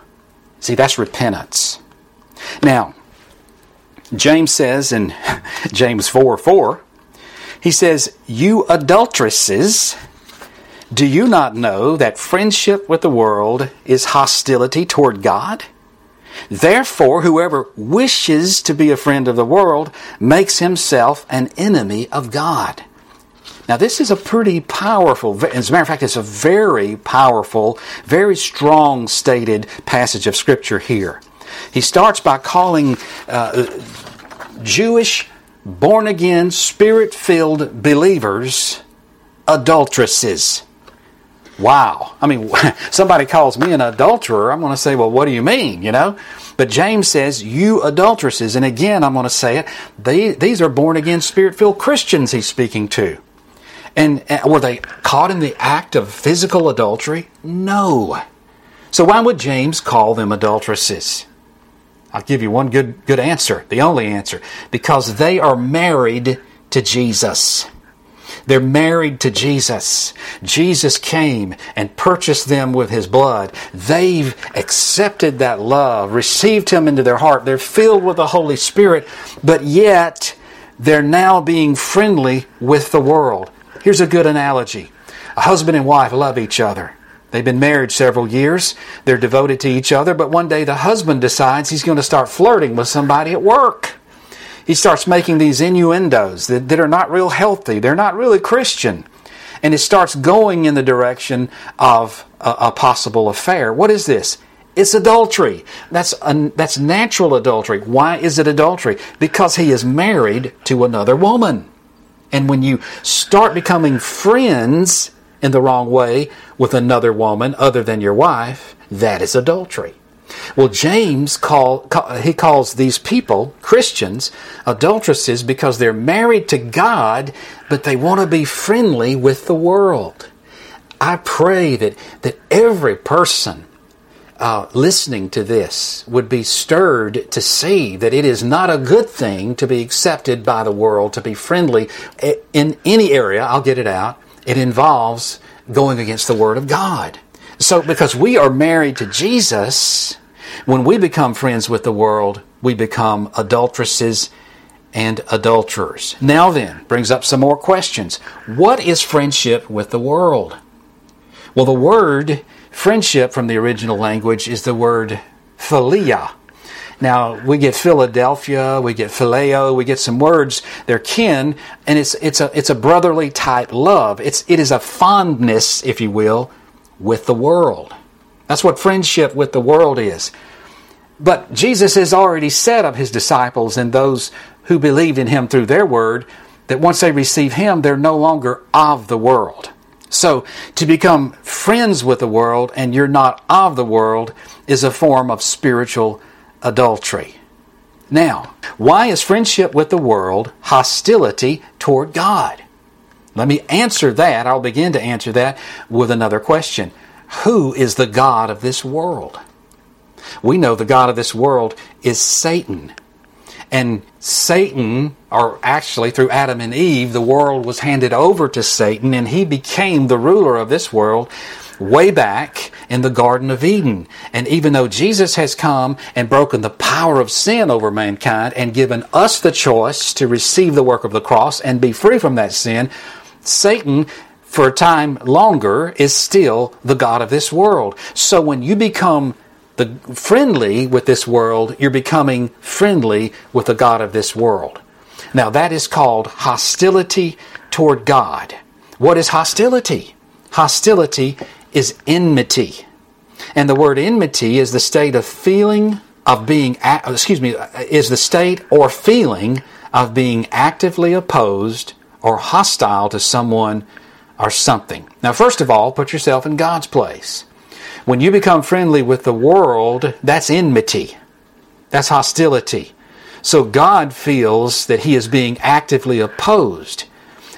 See, 0.60 0.74
that's 0.74 0.98
repentance. 0.98 1.80
Now, 2.62 2.94
James 4.14 4.52
says 4.52 4.92
in 4.92 5.14
James 5.72 6.08
4 6.08 6.36
4, 6.38 6.82
he 7.60 7.70
says, 7.70 8.16
You 8.26 8.64
adulteresses, 8.66 9.96
do 10.92 11.04
you 11.04 11.26
not 11.26 11.54
know 11.54 11.96
that 11.96 12.18
friendship 12.18 12.88
with 12.88 13.02
the 13.02 13.10
world 13.10 13.70
is 13.84 14.06
hostility 14.06 14.86
toward 14.86 15.22
God? 15.22 15.64
Therefore, 16.50 17.22
whoever 17.22 17.68
wishes 17.76 18.62
to 18.62 18.74
be 18.74 18.90
a 18.90 18.96
friend 18.96 19.28
of 19.28 19.36
the 19.36 19.44
world 19.44 19.90
makes 20.20 20.58
himself 20.58 21.26
an 21.28 21.50
enemy 21.56 22.08
of 22.10 22.30
God. 22.30 22.84
Now, 23.68 23.76
this 23.76 24.00
is 24.00 24.10
a 24.10 24.16
pretty 24.16 24.60
powerful, 24.60 25.44
as 25.44 25.68
a 25.68 25.72
matter 25.72 25.82
of 25.82 25.88
fact, 25.88 26.02
it's 26.02 26.16
a 26.16 26.22
very 26.22 26.96
powerful, 26.96 27.78
very 28.04 28.34
strong 28.34 29.08
stated 29.08 29.66
passage 29.84 30.26
of 30.26 30.34
Scripture 30.34 30.78
here. 30.78 31.20
He 31.72 31.82
starts 31.82 32.20
by 32.20 32.38
calling 32.38 32.96
uh, 33.28 33.66
Jewish, 34.62 35.28
born 35.66 36.06
again, 36.06 36.50
spirit 36.50 37.14
filled 37.14 37.82
believers 37.82 38.82
adulteresses. 39.46 40.62
Wow. 41.58 42.14
I 42.20 42.26
mean, 42.26 42.50
somebody 42.90 43.26
calls 43.26 43.58
me 43.58 43.72
an 43.72 43.80
adulterer, 43.80 44.52
I'm 44.52 44.60
going 44.60 44.72
to 44.72 44.76
say, 44.76 44.94
well, 44.94 45.10
what 45.10 45.24
do 45.24 45.32
you 45.32 45.42
mean, 45.42 45.82
you 45.82 45.92
know? 45.92 46.16
But 46.56 46.70
James 46.70 47.08
says, 47.08 47.42
you 47.42 47.82
adulteresses. 47.82 48.56
And 48.56 48.64
again, 48.64 49.04
I'm 49.04 49.12
going 49.12 49.24
to 49.24 49.30
say 49.30 49.58
it, 49.58 49.66
they, 49.98 50.32
these 50.32 50.60
are 50.62 50.68
born 50.68 50.96
again, 50.96 51.20
spirit 51.20 51.54
filled 51.54 51.78
Christians 51.78 52.32
he's 52.32 52.46
speaking 52.46 52.88
to. 52.88 53.18
And, 53.96 54.24
and 54.28 54.44
were 54.44 54.60
they 54.60 54.76
caught 54.76 55.30
in 55.30 55.40
the 55.40 55.56
act 55.58 55.96
of 55.96 56.12
physical 56.12 56.68
adultery? 56.68 57.28
No. 57.42 58.22
So 58.90 59.04
why 59.04 59.20
would 59.20 59.38
James 59.38 59.80
call 59.80 60.14
them 60.14 60.32
adulteresses? 60.32 61.26
I'll 62.12 62.22
give 62.22 62.40
you 62.40 62.50
one 62.50 62.70
good, 62.70 63.04
good 63.06 63.18
answer, 63.18 63.64
the 63.68 63.82
only 63.82 64.06
answer. 64.06 64.40
Because 64.70 65.16
they 65.16 65.38
are 65.38 65.56
married 65.56 66.40
to 66.70 66.82
Jesus. 66.82 67.66
They're 68.48 68.60
married 68.60 69.20
to 69.20 69.30
Jesus. 69.30 70.14
Jesus 70.42 70.96
came 70.96 71.54
and 71.76 71.94
purchased 71.98 72.48
them 72.48 72.72
with 72.72 72.88
his 72.88 73.06
blood. 73.06 73.52
They've 73.74 74.34
accepted 74.54 75.38
that 75.38 75.60
love, 75.60 76.14
received 76.14 76.70
him 76.70 76.88
into 76.88 77.02
their 77.02 77.18
heart. 77.18 77.44
They're 77.44 77.58
filled 77.58 78.02
with 78.02 78.16
the 78.16 78.28
Holy 78.28 78.56
Spirit, 78.56 79.06
but 79.44 79.64
yet 79.64 80.34
they're 80.78 81.02
now 81.02 81.42
being 81.42 81.74
friendly 81.74 82.46
with 82.58 82.90
the 82.90 83.02
world. 83.02 83.50
Here's 83.82 84.00
a 84.00 84.06
good 84.06 84.24
analogy 84.24 84.92
a 85.36 85.42
husband 85.42 85.76
and 85.76 85.84
wife 85.84 86.12
love 86.12 86.38
each 86.38 86.58
other. 86.58 86.96
They've 87.30 87.44
been 87.44 87.60
married 87.60 87.92
several 87.92 88.26
years. 88.26 88.74
They're 89.04 89.18
devoted 89.18 89.60
to 89.60 89.68
each 89.68 89.92
other, 89.92 90.14
but 90.14 90.30
one 90.30 90.48
day 90.48 90.64
the 90.64 90.76
husband 90.76 91.20
decides 91.20 91.68
he's 91.68 91.84
going 91.84 91.96
to 91.96 92.02
start 92.02 92.30
flirting 92.30 92.76
with 92.76 92.88
somebody 92.88 93.32
at 93.32 93.42
work 93.42 93.97
he 94.68 94.74
starts 94.74 95.06
making 95.06 95.38
these 95.38 95.62
innuendos 95.62 96.46
that, 96.48 96.68
that 96.68 96.78
are 96.78 96.86
not 96.86 97.10
real 97.10 97.30
healthy. 97.30 97.78
They're 97.78 97.94
not 97.94 98.14
really 98.14 98.38
Christian. 98.38 99.06
And 99.62 99.72
it 99.72 99.78
starts 99.78 100.14
going 100.14 100.66
in 100.66 100.74
the 100.74 100.82
direction 100.82 101.48
of 101.78 102.26
a, 102.38 102.54
a 102.60 102.72
possible 102.72 103.30
affair. 103.30 103.72
What 103.72 103.90
is 103.90 104.04
this? 104.04 104.36
It's 104.76 104.92
adultery. 104.92 105.64
That's, 105.90 106.12
a, 106.20 106.52
that's 106.54 106.76
natural 106.76 107.34
adultery. 107.34 107.80
Why 107.80 108.18
is 108.18 108.38
it 108.38 108.46
adultery? 108.46 108.98
Because 109.18 109.56
he 109.56 109.70
is 109.70 109.86
married 109.86 110.52
to 110.64 110.84
another 110.84 111.16
woman. 111.16 111.66
And 112.30 112.46
when 112.46 112.62
you 112.62 112.82
start 113.02 113.54
becoming 113.54 113.98
friends 113.98 115.12
in 115.40 115.50
the 115.50 115.62
wrong 115.62 115.90
way 115.90 116.28
with 116.58 116.74
another 116.74 117.10
woman 117.10 117.54
other 117.56 117.82
than 117.82 118.02
your 118.02 118.12
wife, 118.12 118.76
that 118.90 119.22
is 119.22 119.34
adultery. 119.34 119.94
Well, 120.56 120.68
James 120.68 121.36
call, 121.36 121.80
call, 121.80 122.16
he 122.16 122.32
calls 122.32 122.74
these 122.74 122.98
people 122.98 123.54
Christians 123.62 124.30
adulteresses 124.66 125.42
because 125.42 125.78
they're 125.78 125.92
married 125.92 126.48
to 126.48 126.58
God, 126.58 127.32
but 127.68 127.84
they 127.84 127.96
want 127.96 128.20
to 128.20 128.26
be 128.26 128.44
friendly 128.44 129.16
with 129.16 129.46
the 129.46 129.54
world. 129.54 130.30
I 131.00 131.16
pray 131.16 131.76
that 131.76 131.96
that 132.22 132.38
every 132.50 132.96
person 132.96 133.66
uh, 134.38 134.68
listening 134.72 135.30
to 135.30 135.42
this 135.42 136.06
would 136.06 136.28
be 136.28 136.42
stirred 136.42 137.30
to 137.32 137.40
see 137.40 137.96
that 137.96 138.14
it 138.14 138.24
is 138.24 138.42
not 138.42 138.70
a 138.70 138.78
good 138.78 139.08
thing 139.08 139.54
to 139.56 139.66
be 139.66 139.82
accepted 139.82 140.44
by 140.44 140.62
the 140.62 140.72
world, 140.72 141.12
to 141.12 141.20
be 141.20 141.34
friendly 141.34 141.88
in 142.52 142.76
any 142.84 143.12
area. 143.12 143.44
I'll 143.44 143.62
get 143.62 143.78
it 143.78 143.86
out. 143.86 144.20
It 144.46 144.56
involves 144.56 145.40
going 145.70 145.98
against 145.98 146.28
the 146.28 146.34
Word 146.34 146.56
of 146.56 146.68
God. 146.68 147.18
So, 147.58 147.82
because 147.82 148.14
we 148.14 148.36
are 148.36 148.50
married 148.50 148.96
to 148.98 149.06
Jesus, 149.06 150.16
when 150.64 150.84
we 150.84 150.96
become 150.96 151.34
friends 151.34 151.68
with 151.68 151.82
the 151.82 151.92
world, 151.92 152.40
we 152.62 152.74
become 152.74 153.30
adulteresses 153.36 154.30
and 154.94 155.20
adulterers. 155.30 156.14
Now 156.20 156.50
then, 156.50 156.84
brings 156.86 157.10
up 157.10 157.24
some 157.24 157.40
more 157.40 157.56
questions. 157.56 158.18
What 158.46 158.80
is 158.80 159.02
friendship 159.02 159.68
with 159.68 159.90
the 159.90 159.98
world? 159.98 160.56
Well, 161.54 161.66
the 161.66 161.72
word 161.72 162.44
friendship 162.70 163.32
from 163.32 163.48
the 163.48 163.56
original 163.56 163.96
language 163.96 164.46
is 164.46 164.62
the 164.62 164.74
word 164.74 165.18
philia. 165.58 166.30
Now, 167.00 167.44
we 167.44 167.58
get 167.58 167.74
Philadelphia, 167.74 168.80
we 168.80 168.94
get 168.94 169.10
phileo, 169.10 169.74
we 169.74 169.84
get 169.84 169.98
some 169.98 170.18
words, 170.18 170.62
they're 170.86 170.98
kin, 170.98 171.56
and 171.86 171.98
it's, 171.98 172.14
it's, 172.14 172.40
a, 172.40 172.50
it's 172.56 172.70
a 172.70 172.74
brotherly 172.74 173.30
type 173.30 173.72
love. 173.72 174.20
It's, 174.20 174.44
it 174.48 174.58
is 174.58 174.72
a 174.72 174.80
fondness, 174.80 175.84
if 175.84 176.00
you 176.00 176.10
will, 176.10 176.50
with 176.98 177.26
the 177.26 177.34
world. 177.34 177.94
That's 178.46 178.64
what 178.64 178.78
friendship 178.78 179.34
with 179.34 179.52
the 179.52 179.60
world 179.60 179.98
is. 179.98 180.32
But 181.20 181.52
Jesus 181.52 181.94
has 181.94 182.14
already 182.14 182.50
said 182.50 182.84
of 182.84 182.96
his 182.96 183.10
disciples 183.10 183.76
and 183.76 183.92
those 183.92 184.30
who 184.64 184.78
believed 184.78 185.18
in 185.18 185.26
him 185.26 185.48
through 185.48 185.66
their 185.66 185.84
word 185.84 186.26
that 186.68 186.80
once 186.80 187.00
they 187.00 187.12
receive 187.12 187.54
him, 187.54 187.82
they're 187.82 187.96
no 187.96 188.16
longer 188.16 188.62
of 188.72 189.08
the 189.08 189.18
world. 189.18 189.70
So, 190.10 190.44
to 190.76 190.86
become 190.86 191.32
friends 191.42 192.02
with 192.02 192.18
the 192.18 192.28
world 192.28 192.72
and 192.74 192.94
you're 192.94 193.08
not 193.08 193.44
of 193.48 193.76
the 193.76 193.84
world 193.84 194.32
is 194.66 194.82
a 194.82 194.90
form 194.90 195.30
of 195.30 195.42
spiritual 195.42 196.22
adultery. 196.62 197.34
Now, 198.10 198.54
why 198.78 199.06
is 199.06 199.20
friendship 199.20 199.74
with 199.74 199.90
the 199.90 199.98
world 199.98 200.52
hostility 200.62 201.62
toward 201.78 202.14
God? 202.14 202.62
Let 203.38 203.48
me 203.48 203.60
answer 203.68 204.12
that. 204.14 204.46
I'll 204.46 204.60
begin 204.60 204.92
to 204.92 205.00
answer 205.00 205.32
that 205.32 205.58
with 205.88 206.10
another 206.10 206.40
question 206.40 206.90
Who 207.44 207.72
is 207.72 207.94
the 207.94 208.06
God 208.06 208.50
of 208.50 208.60
this 208.60 208.84
world? 208.84 209.38
We 210.42 210.58
know 210.58 210.74
the 210.74 210.84
God 210.84 211.08
of 211.08 211.16
this 211.16 211.34
world 211.34 211.74
is 212.02 212.20
Satan. 212.20 212.92
And 213.70 214.02
Satan, 214.18 215.14
or 215.30 215.58
actually 215.62 216.10
through 216.10 216.30
Adam 216.30 216.60
and 216.60 216.74
Eve, 216.74 217.12
the 217.12 217.20
world 217.20 217.66
was 217.66 217.80
handed 217.80 218.12
over 218.12 218.48
to 218.48 218.62
Satan 218.62 219.14
and 219.14 219.28
he 219.28 219.44
became 219.44 220.06
the 220.06 220.18
ruler 220.18 220.56
of 220.56 220.70
this 220.70 220.92
world 220.92 221.30
way 221.78 222.10
back 222.10 222.72
in 222.88 223.02
the 223.02 223.10
Garden 223.10 223.50
of 223.50 223.62
Eden. 223.62 224.08
And 224.32 224.48
even 224.48 224.72
though 224.72 224.88
Jesus 224.88 225.36
has 225.36 225.54
come 225.54 225.96
and 226.14 226.28
broken 226.28 226.60
the 226.60 226.70
power 226.70 227.20
of 227.20 227.30
sin 227.30 227.70
over 227.70 227.90
mankind 227.90 228.54
and 228.54 228.74
given 228.74 229.04
us 229.12 229.40
the 229.40 229.52
choice 229.52 230.12
to 230.14 230.26
receive 230.26 230.74
the 230.74 230.82
work 230.82 231.04
of 231.04 231.12
the 231.12 231.20
cross 231.20 231.60
and 231.60 231.80
be 231.80 231.92
free 231.92 232.18
from 232.18 232.34
that 232.36 232.52
sin, 232.52 232.90
Satan, 233.48 234.06
for 234.42 234.68
a 234.68 234.72
time 234.72 235.16
longer, 235.24 235.94
is 235.96 236.14
still 236.14 236.74
the 236.84 236.94
God 236.94 237.22
of 237.22 237.30
this 237.30 237.52
world. 237.52 237.98
So 238.14 238.40
when 238.40 238.62
you 238.62 238.76
become 238.76 239.34
the 239.76 239.94
friendly 240.14 240.86
with 240.86 241.06
this 241.06 241.26
world, 241.26 241.76
you're 241.78 241.90
becoming 241.90 242.48
friendly 242.60 243.32
with 243.52 243.66
the 243.66 243.74
God 243.74 244.00
of 244.00 244.12
this 244.12 244.34
world. 244.34 244.80
Now 245.32 245.50
that 245.50 245.72
is 245.72 245.86
called 245.86 246.26
hostility 246.26 247.36
toward 247.70 248.04
God. 248.04 248.54
What 248.98 249.18
is 249.18 249.28
hostility? 249.28 250.16
Hostility 250.52 251.36
is 251.72 251.96
enmity. 252.06 252.86
And 253.54 253.68
the 253.68 253.74
word 253.74 253.98
enmity 253.98 254.58
is 254.58 254.72
the 254.72 254.80
state 254.80 255.14
of 255.14 255.24
feeling 255.24 256.00
of 256.26 256.44
being 256.44 256.76
excuse 256.84 257.40
me 257.40 257.54
is 257.88 258.08
the 258.10 258.16
state 258.16 258.62
or 258.70 258.90
feeling 258.90 259.62
of 259.94 260.12
being 260.12 260.46
actively 260.50 261.14
opposed 261.14 261.94
or 262.22 262.36
hostile 262.38 263.08
to 263.08 263.20
someone 263.20 263.86
or 264.38 264.50
something. 264.50 265.08
Now, 265.22 265.32
first 265.32 265.60
of 265.60 265.70
all, 265.70 265.92
put 265.92 266.12
yourself 266.12 266.46
in 266.46 266.56
God's 266.56 266.86
place. 266.86 267.44
When 268.04 268.20
you 268.20 268.30
become 268.30 268.62
friendly 268.62 269.02
with 269.02 269.24
the 269.24 269.34
world, 269.34 270.14
that's 270.22 270.50
enmity, 270.50 271.16
that's 271.90 272.08
hostility. 272.08 272.92
So 273.42 273.64
God 273.64 274.12
feels 274.12 274.86
that 274.86 275.00
he 275.00 275.14
is 275.14 275.28
being 275.28 275.58
actively 275.58 276.20
opposed. 276.20 277.04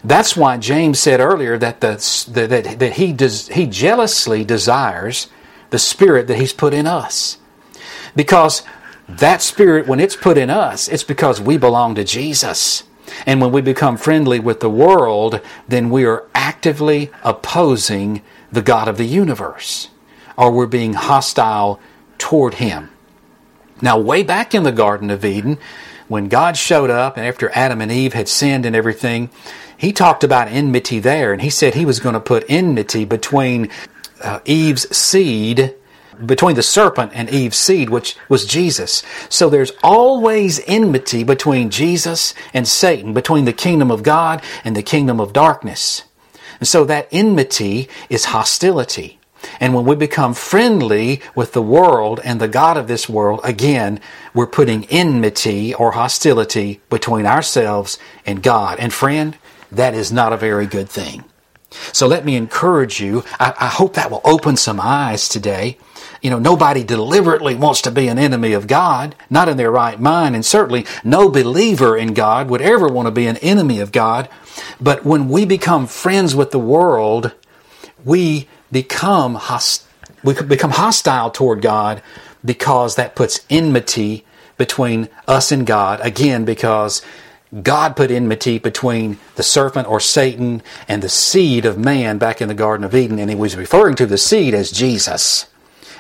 That's 0.03 0.37
why 0.37 0.57
James 0.57 0.99
said 0.99 1.21
earlier 1.21 1.59
that, 1.59 1.81
the, 1.81 1.97
that, 2.29 2.79
that 2.79 2.93
he, 2.95 3.13
does, 3.13 3.49
he 3.49 3.67
jealously 3.67 4.45
desires 4.45 5.29
the 5.71 5.79
spirit 5.79 6.27
that 6.27 6.39
he's 6.39 6.53
put 6.53 6.75
in 6.75 6.87
us. 6.87 7.39
Because 8.17 8.63
that 9.09 9.43
spirit, 9.43 9.87
when 9.87 10.01
it's 10.01 10.17
put 10.17 10.39
in 10.39 10.51
us, 10.51 10.89
it's 10.89 11.05
because 11.05 11.41
we 11.41 11.57
belong 11.57 11.95
to 11.95 12.05
Jesus. 12.05 12.85
And 13.27 13.41
when 13.41 13.53
we 13.53 13.61
become 13.61 13.97
friendly 13.97 14.39
with 14.39 14.61
the 14.61 14.71
world, 14.71 15.41
then 15.69 15.91
we 15.91 16.05
are 16.05 16.27
actively 16.35 17.11
opposing 17.23 18.23
the 18.51 18.63
God 18.63 18.89
of 18.89 18.97
the 18.97 19.07
universe, 19.07 19.89
or 20.37 20.51
we're 20.51 20.67
being 20.67 20.95
hostile 20.95 21.81
toward 22.19 22.55
Him. 22.55 22.91
Now, 23.83 23.99
way 23.99 24.23
back 24.23 24.55
in 24.55 24.63
the 24.63 24.73
Garden 24.73 25.11
of 25.11 25.25
Eden, 25.25 25.59
when 26.09 26.29
God 26.29 26.57
showed 26.57 26.91
up 26.91 27.17
and 27.17 27.27
after 27.27 27.51
Adam 27.55 27.81
and 27.81 27.93
Eve 27.93 28.15
had 28.15 28.29
sinned 28.29 28.67
and 28.67 28.75
everything, 28.75 29.31
He 29.77 29.93
talked 29.93 30.25
about 30.25 30.49
enmity 30.49 30.99
there, 30.99 31.33
and 31.33 31.41
He 31.41 31.51
said 31.51 31.75
He 31.75 31.87
was 31.87 32.01
going 32.01 32.15
to 32.15 32.21
put 32.21 32.45
enmity 32.49 33.05
between 33.05 33.71
uh, 34.23 34.41
Eve's 34.45 34.95
seed 34.95 35.75
between 36.27 36.57
the 36.57 36.63
serpent 36.63 37.13
and 37.15 37.31
Eve's 37.31 37.57
seed, 37.57 37.91
which 37.91 38.17
was 38.29 38.45
Jesus. 38.47 39.03
So 39.29 39.49
there's 39.49 39.73
always 39.83 40.61
enmity 40.67 41.25
between 41.25 41.71
Jesus 41.71 42.35
and 42.55 42.67
Satan, 42.67 43.13
between 43.13 43.45
the 43.45 43.53
kingdom 43.53 43.91
of 43.91 44.03
God 44.03 44.43
and 44.65 44.77
the 44.77 44.83
kingdom 44.83 45.21
of 45.21 45.33
darkness. 45.33 46.05
And 46.59 46.69
so 46.69 46.85
that 46.85 47.09
enmity 47.11 47.89
is 48.09 48.27
hostility. 48.27 49.19
And 49.59 49.75
when 49.75 49.87
we 49.87 49.97
become 49.97 50.35
friendly 50.35 51.23
with 51.35 51.53
the 51.53 51.63
world 51.63 52.21
and 52.25 52.41
the 52.41 52.49
God 52.49 52.77
of 52.77 52.89
this 52.89 53.09
world, 53.09 53.41
again, 53.43 54.01
we're 54.35 54.47
putting 54.47 54.85
enmity 54.87 55.75
or 55.75 55.93
hostility 55.93 56.81
between 56.91 57.27
ourselves 57.27 57.99
and 58.27 58.43
God. 58.43 58.79
And 58.79 58.93
friend, 58.93 59.37
that 59.73 59.95
is 59.95 60.13
not 60.13 60.33
a 60.33 60.37
very 60.37 60.67
good 60.67 60.89
thing. 60.89 61.25
So 61.93 62.07
let 62.07 62.25
me 62.25 62.37
encourage 62.37 63.01
you. 63.01 63.25
I, 63.39 63.55
I, 63.59 63.67
hope 63.69 63.95
that 63.95 64.11
will 64.11 64.23
open 64.25 64.57
some 64.57 64.81
eyes 64.81 65.29
today. 65.29 65.79
You 66.21 66.31
know, 66.31 66.39
nobody 66.39 66.85
deliberately 66.85 67.55
wants 67.55 67.81
to 67.83 67.91
be 67.91 68.09
an 68.09 68.19
enemy 68.19 68.53
of 68.53 68.67
God, 68.67 69.15
not 69.31 69.49
in 69.49 69.57
their 69.57 69.71
right 69.71 69.99
mind, 69.99 70.35
and 70.35 70.45
certainly 70.45 70.87
no 71.03 71.31
believer 71.31 71.97
in 71.97 72.13
God 72.13 72.51
would 72.51 72.61
ever 72.61 72.89
want 72.89 73.07
to 73.07 73.13
be 73.13 73.27
an 73.27 73.39
enemy 73.39 73.81
of 73.81 73.91
God. 73.91 74.29
But 74.81 75.05
when 75.05 75.29
we 75.29 75.47
become 75.47 75.87
friends 75.87 76.35
with 76.35 76.51
the 76.51 76.59
world, 76.59 77.33
we 78.05 78.49
become 78.71 79.35
host- 79.37 79.85
we 80.23 80.35
become 80.35 80.73
hostile 80.73 81.31
toward 81.31 81.63
God 81.63 82.03
because 82.45 82.97
that 82.97 83.15
puts 83.15 83.41
enmity 83.49 84.25
between 84.59 85.09
us 85.27 85.51
and 85.51 85.67
God. 85.67 86.01
Again, 86.03 86.45
because 86.45 87.01
God 87.63 87.97
put 87.97 88.11
enmity 88.11 88.59
between 88.59 89.19
the 89.37 89.43
serpent 89.43 89.89
or 89.89 89.99
Satan 89.99 90.63
and 90.87 91.03
the 91.03 91.09
seed 91.09 91.65
of 91.65 91.79
man 91.79 92.19
back 92.19 92.41
in 92.41 92.49
the 92.49 92.55
Garden 92.55 92.85
of 92.85 92.95
Eden, 92.95 93.19
and 93.19 93.31
he 93.31 93.37
was 93.37 93.57
referring 93.57 93.97
to 93.97 94.07
the 94.07 94.19
seed 94.19 94.55
as 94.55 94.71
Jesus. 94.71 95.47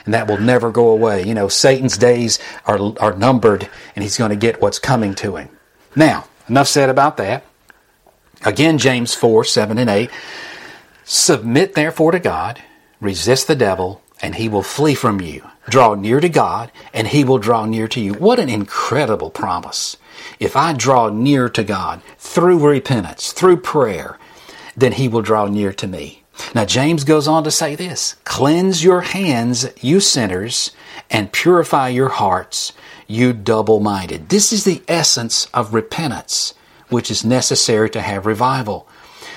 And 0.04 0.14
that 0.14 0.28
will 0.28 0.40
never 0.40 0.70
go 0.70 0.90
away. 0.90 1.26
You 1.26 1.34
know, 1.34 1.48
Satan's 1.48 1.98
days 1.98 2.38
are, 2.64 2.78
are 3.00 3.14
numbered, 3.14 3.68
and 3.94 4.02
he's 4.02 4.18
going 4.18 4.30
to 4.30 4.36
get 4.36 4.60
what's 4.60 4.78
coming 4.78 5.14
to 5.16 5.36
him. 5.36 5.48
Now, 5.94 6.26
enough 6.48 6.68
said 6.68 6.88
about 6.88 7.16
that. 7.18 7.44
Again, 8.44 8.78
James 8.78 9.14
4 9.14 9.44
7 9.44 9.78
and 9.78 9.90
8. 9.90 10.10
Submit 11.04 11.74
therefore 11.74 12.12
to 12.12 12.20
God, 12.20 12.62
resist 13.00 13.48
the 13.48 13.56
devil, 13.56 14.00
and 14.22 14.36
he 14.36 14.48
will 14.48 14.62
flee 14.62 14.94
from 14.94 15.20
you. 15.20 15.42
Draw 15.68 15.94
near 15.96 16.20
to 16.20 16.28
God, 16.28 16.70
and 16.94 17.08
he 17.08 17.24
will 17.24 17.38
draw 17.38 17.66
near 17.66 17.88
to 17.88 18.00
you. 18.00 18.14
What 18.14 18.38
an 18.38 18.48
incredible 18.48 19.30
promise. 19.30 19.96
If 20.38 20.56
I 20.56 20.72
draw 20.72 21.08
near 21.08 21.48
to 21.50 21.64
God 21.64 22.00
through 22.18 22.66
repentance, 22.66 23.32
through 23.32 23.58
prayer, 23.58 24.18
then 24.76 24.92
he 24.92 25.08
will 25.08 25.22
draw 25.22 25.46
near 25.46 25.72
to 25.74 25.86
me. 25.86 26.19
Now, 26.54 26.64
James 26.64 27.04
goes 27.04 27.28
on 27.28 27.44
to 27.44 27.50
say 27.50 27.74
this 27.74 28.16
Cleanse 28.24 28.82
your 28.82 29.02
hands, 29.02 29.68
you 29.80 30.00
sinners, 30.00 30.72
and 31.10 31.32
purify 31.32 31.88
your 31.88 32.08
hearts, 32.08 32.72
you 33.06 33.32
double 33.32 33.80
minded. 33.80 34.28
This 34.28 34.52
is 34.52 34.64
the 34.64 34.82
essence 34.88 35.46
of 35.54 35.74
repentance, 35.74 36.54
which 36.88 37.10
is 37.10 37.24
necessary 37.24 37.90
to 37.90 38.00
have 38.00 38.26
revival. 38.26 38.88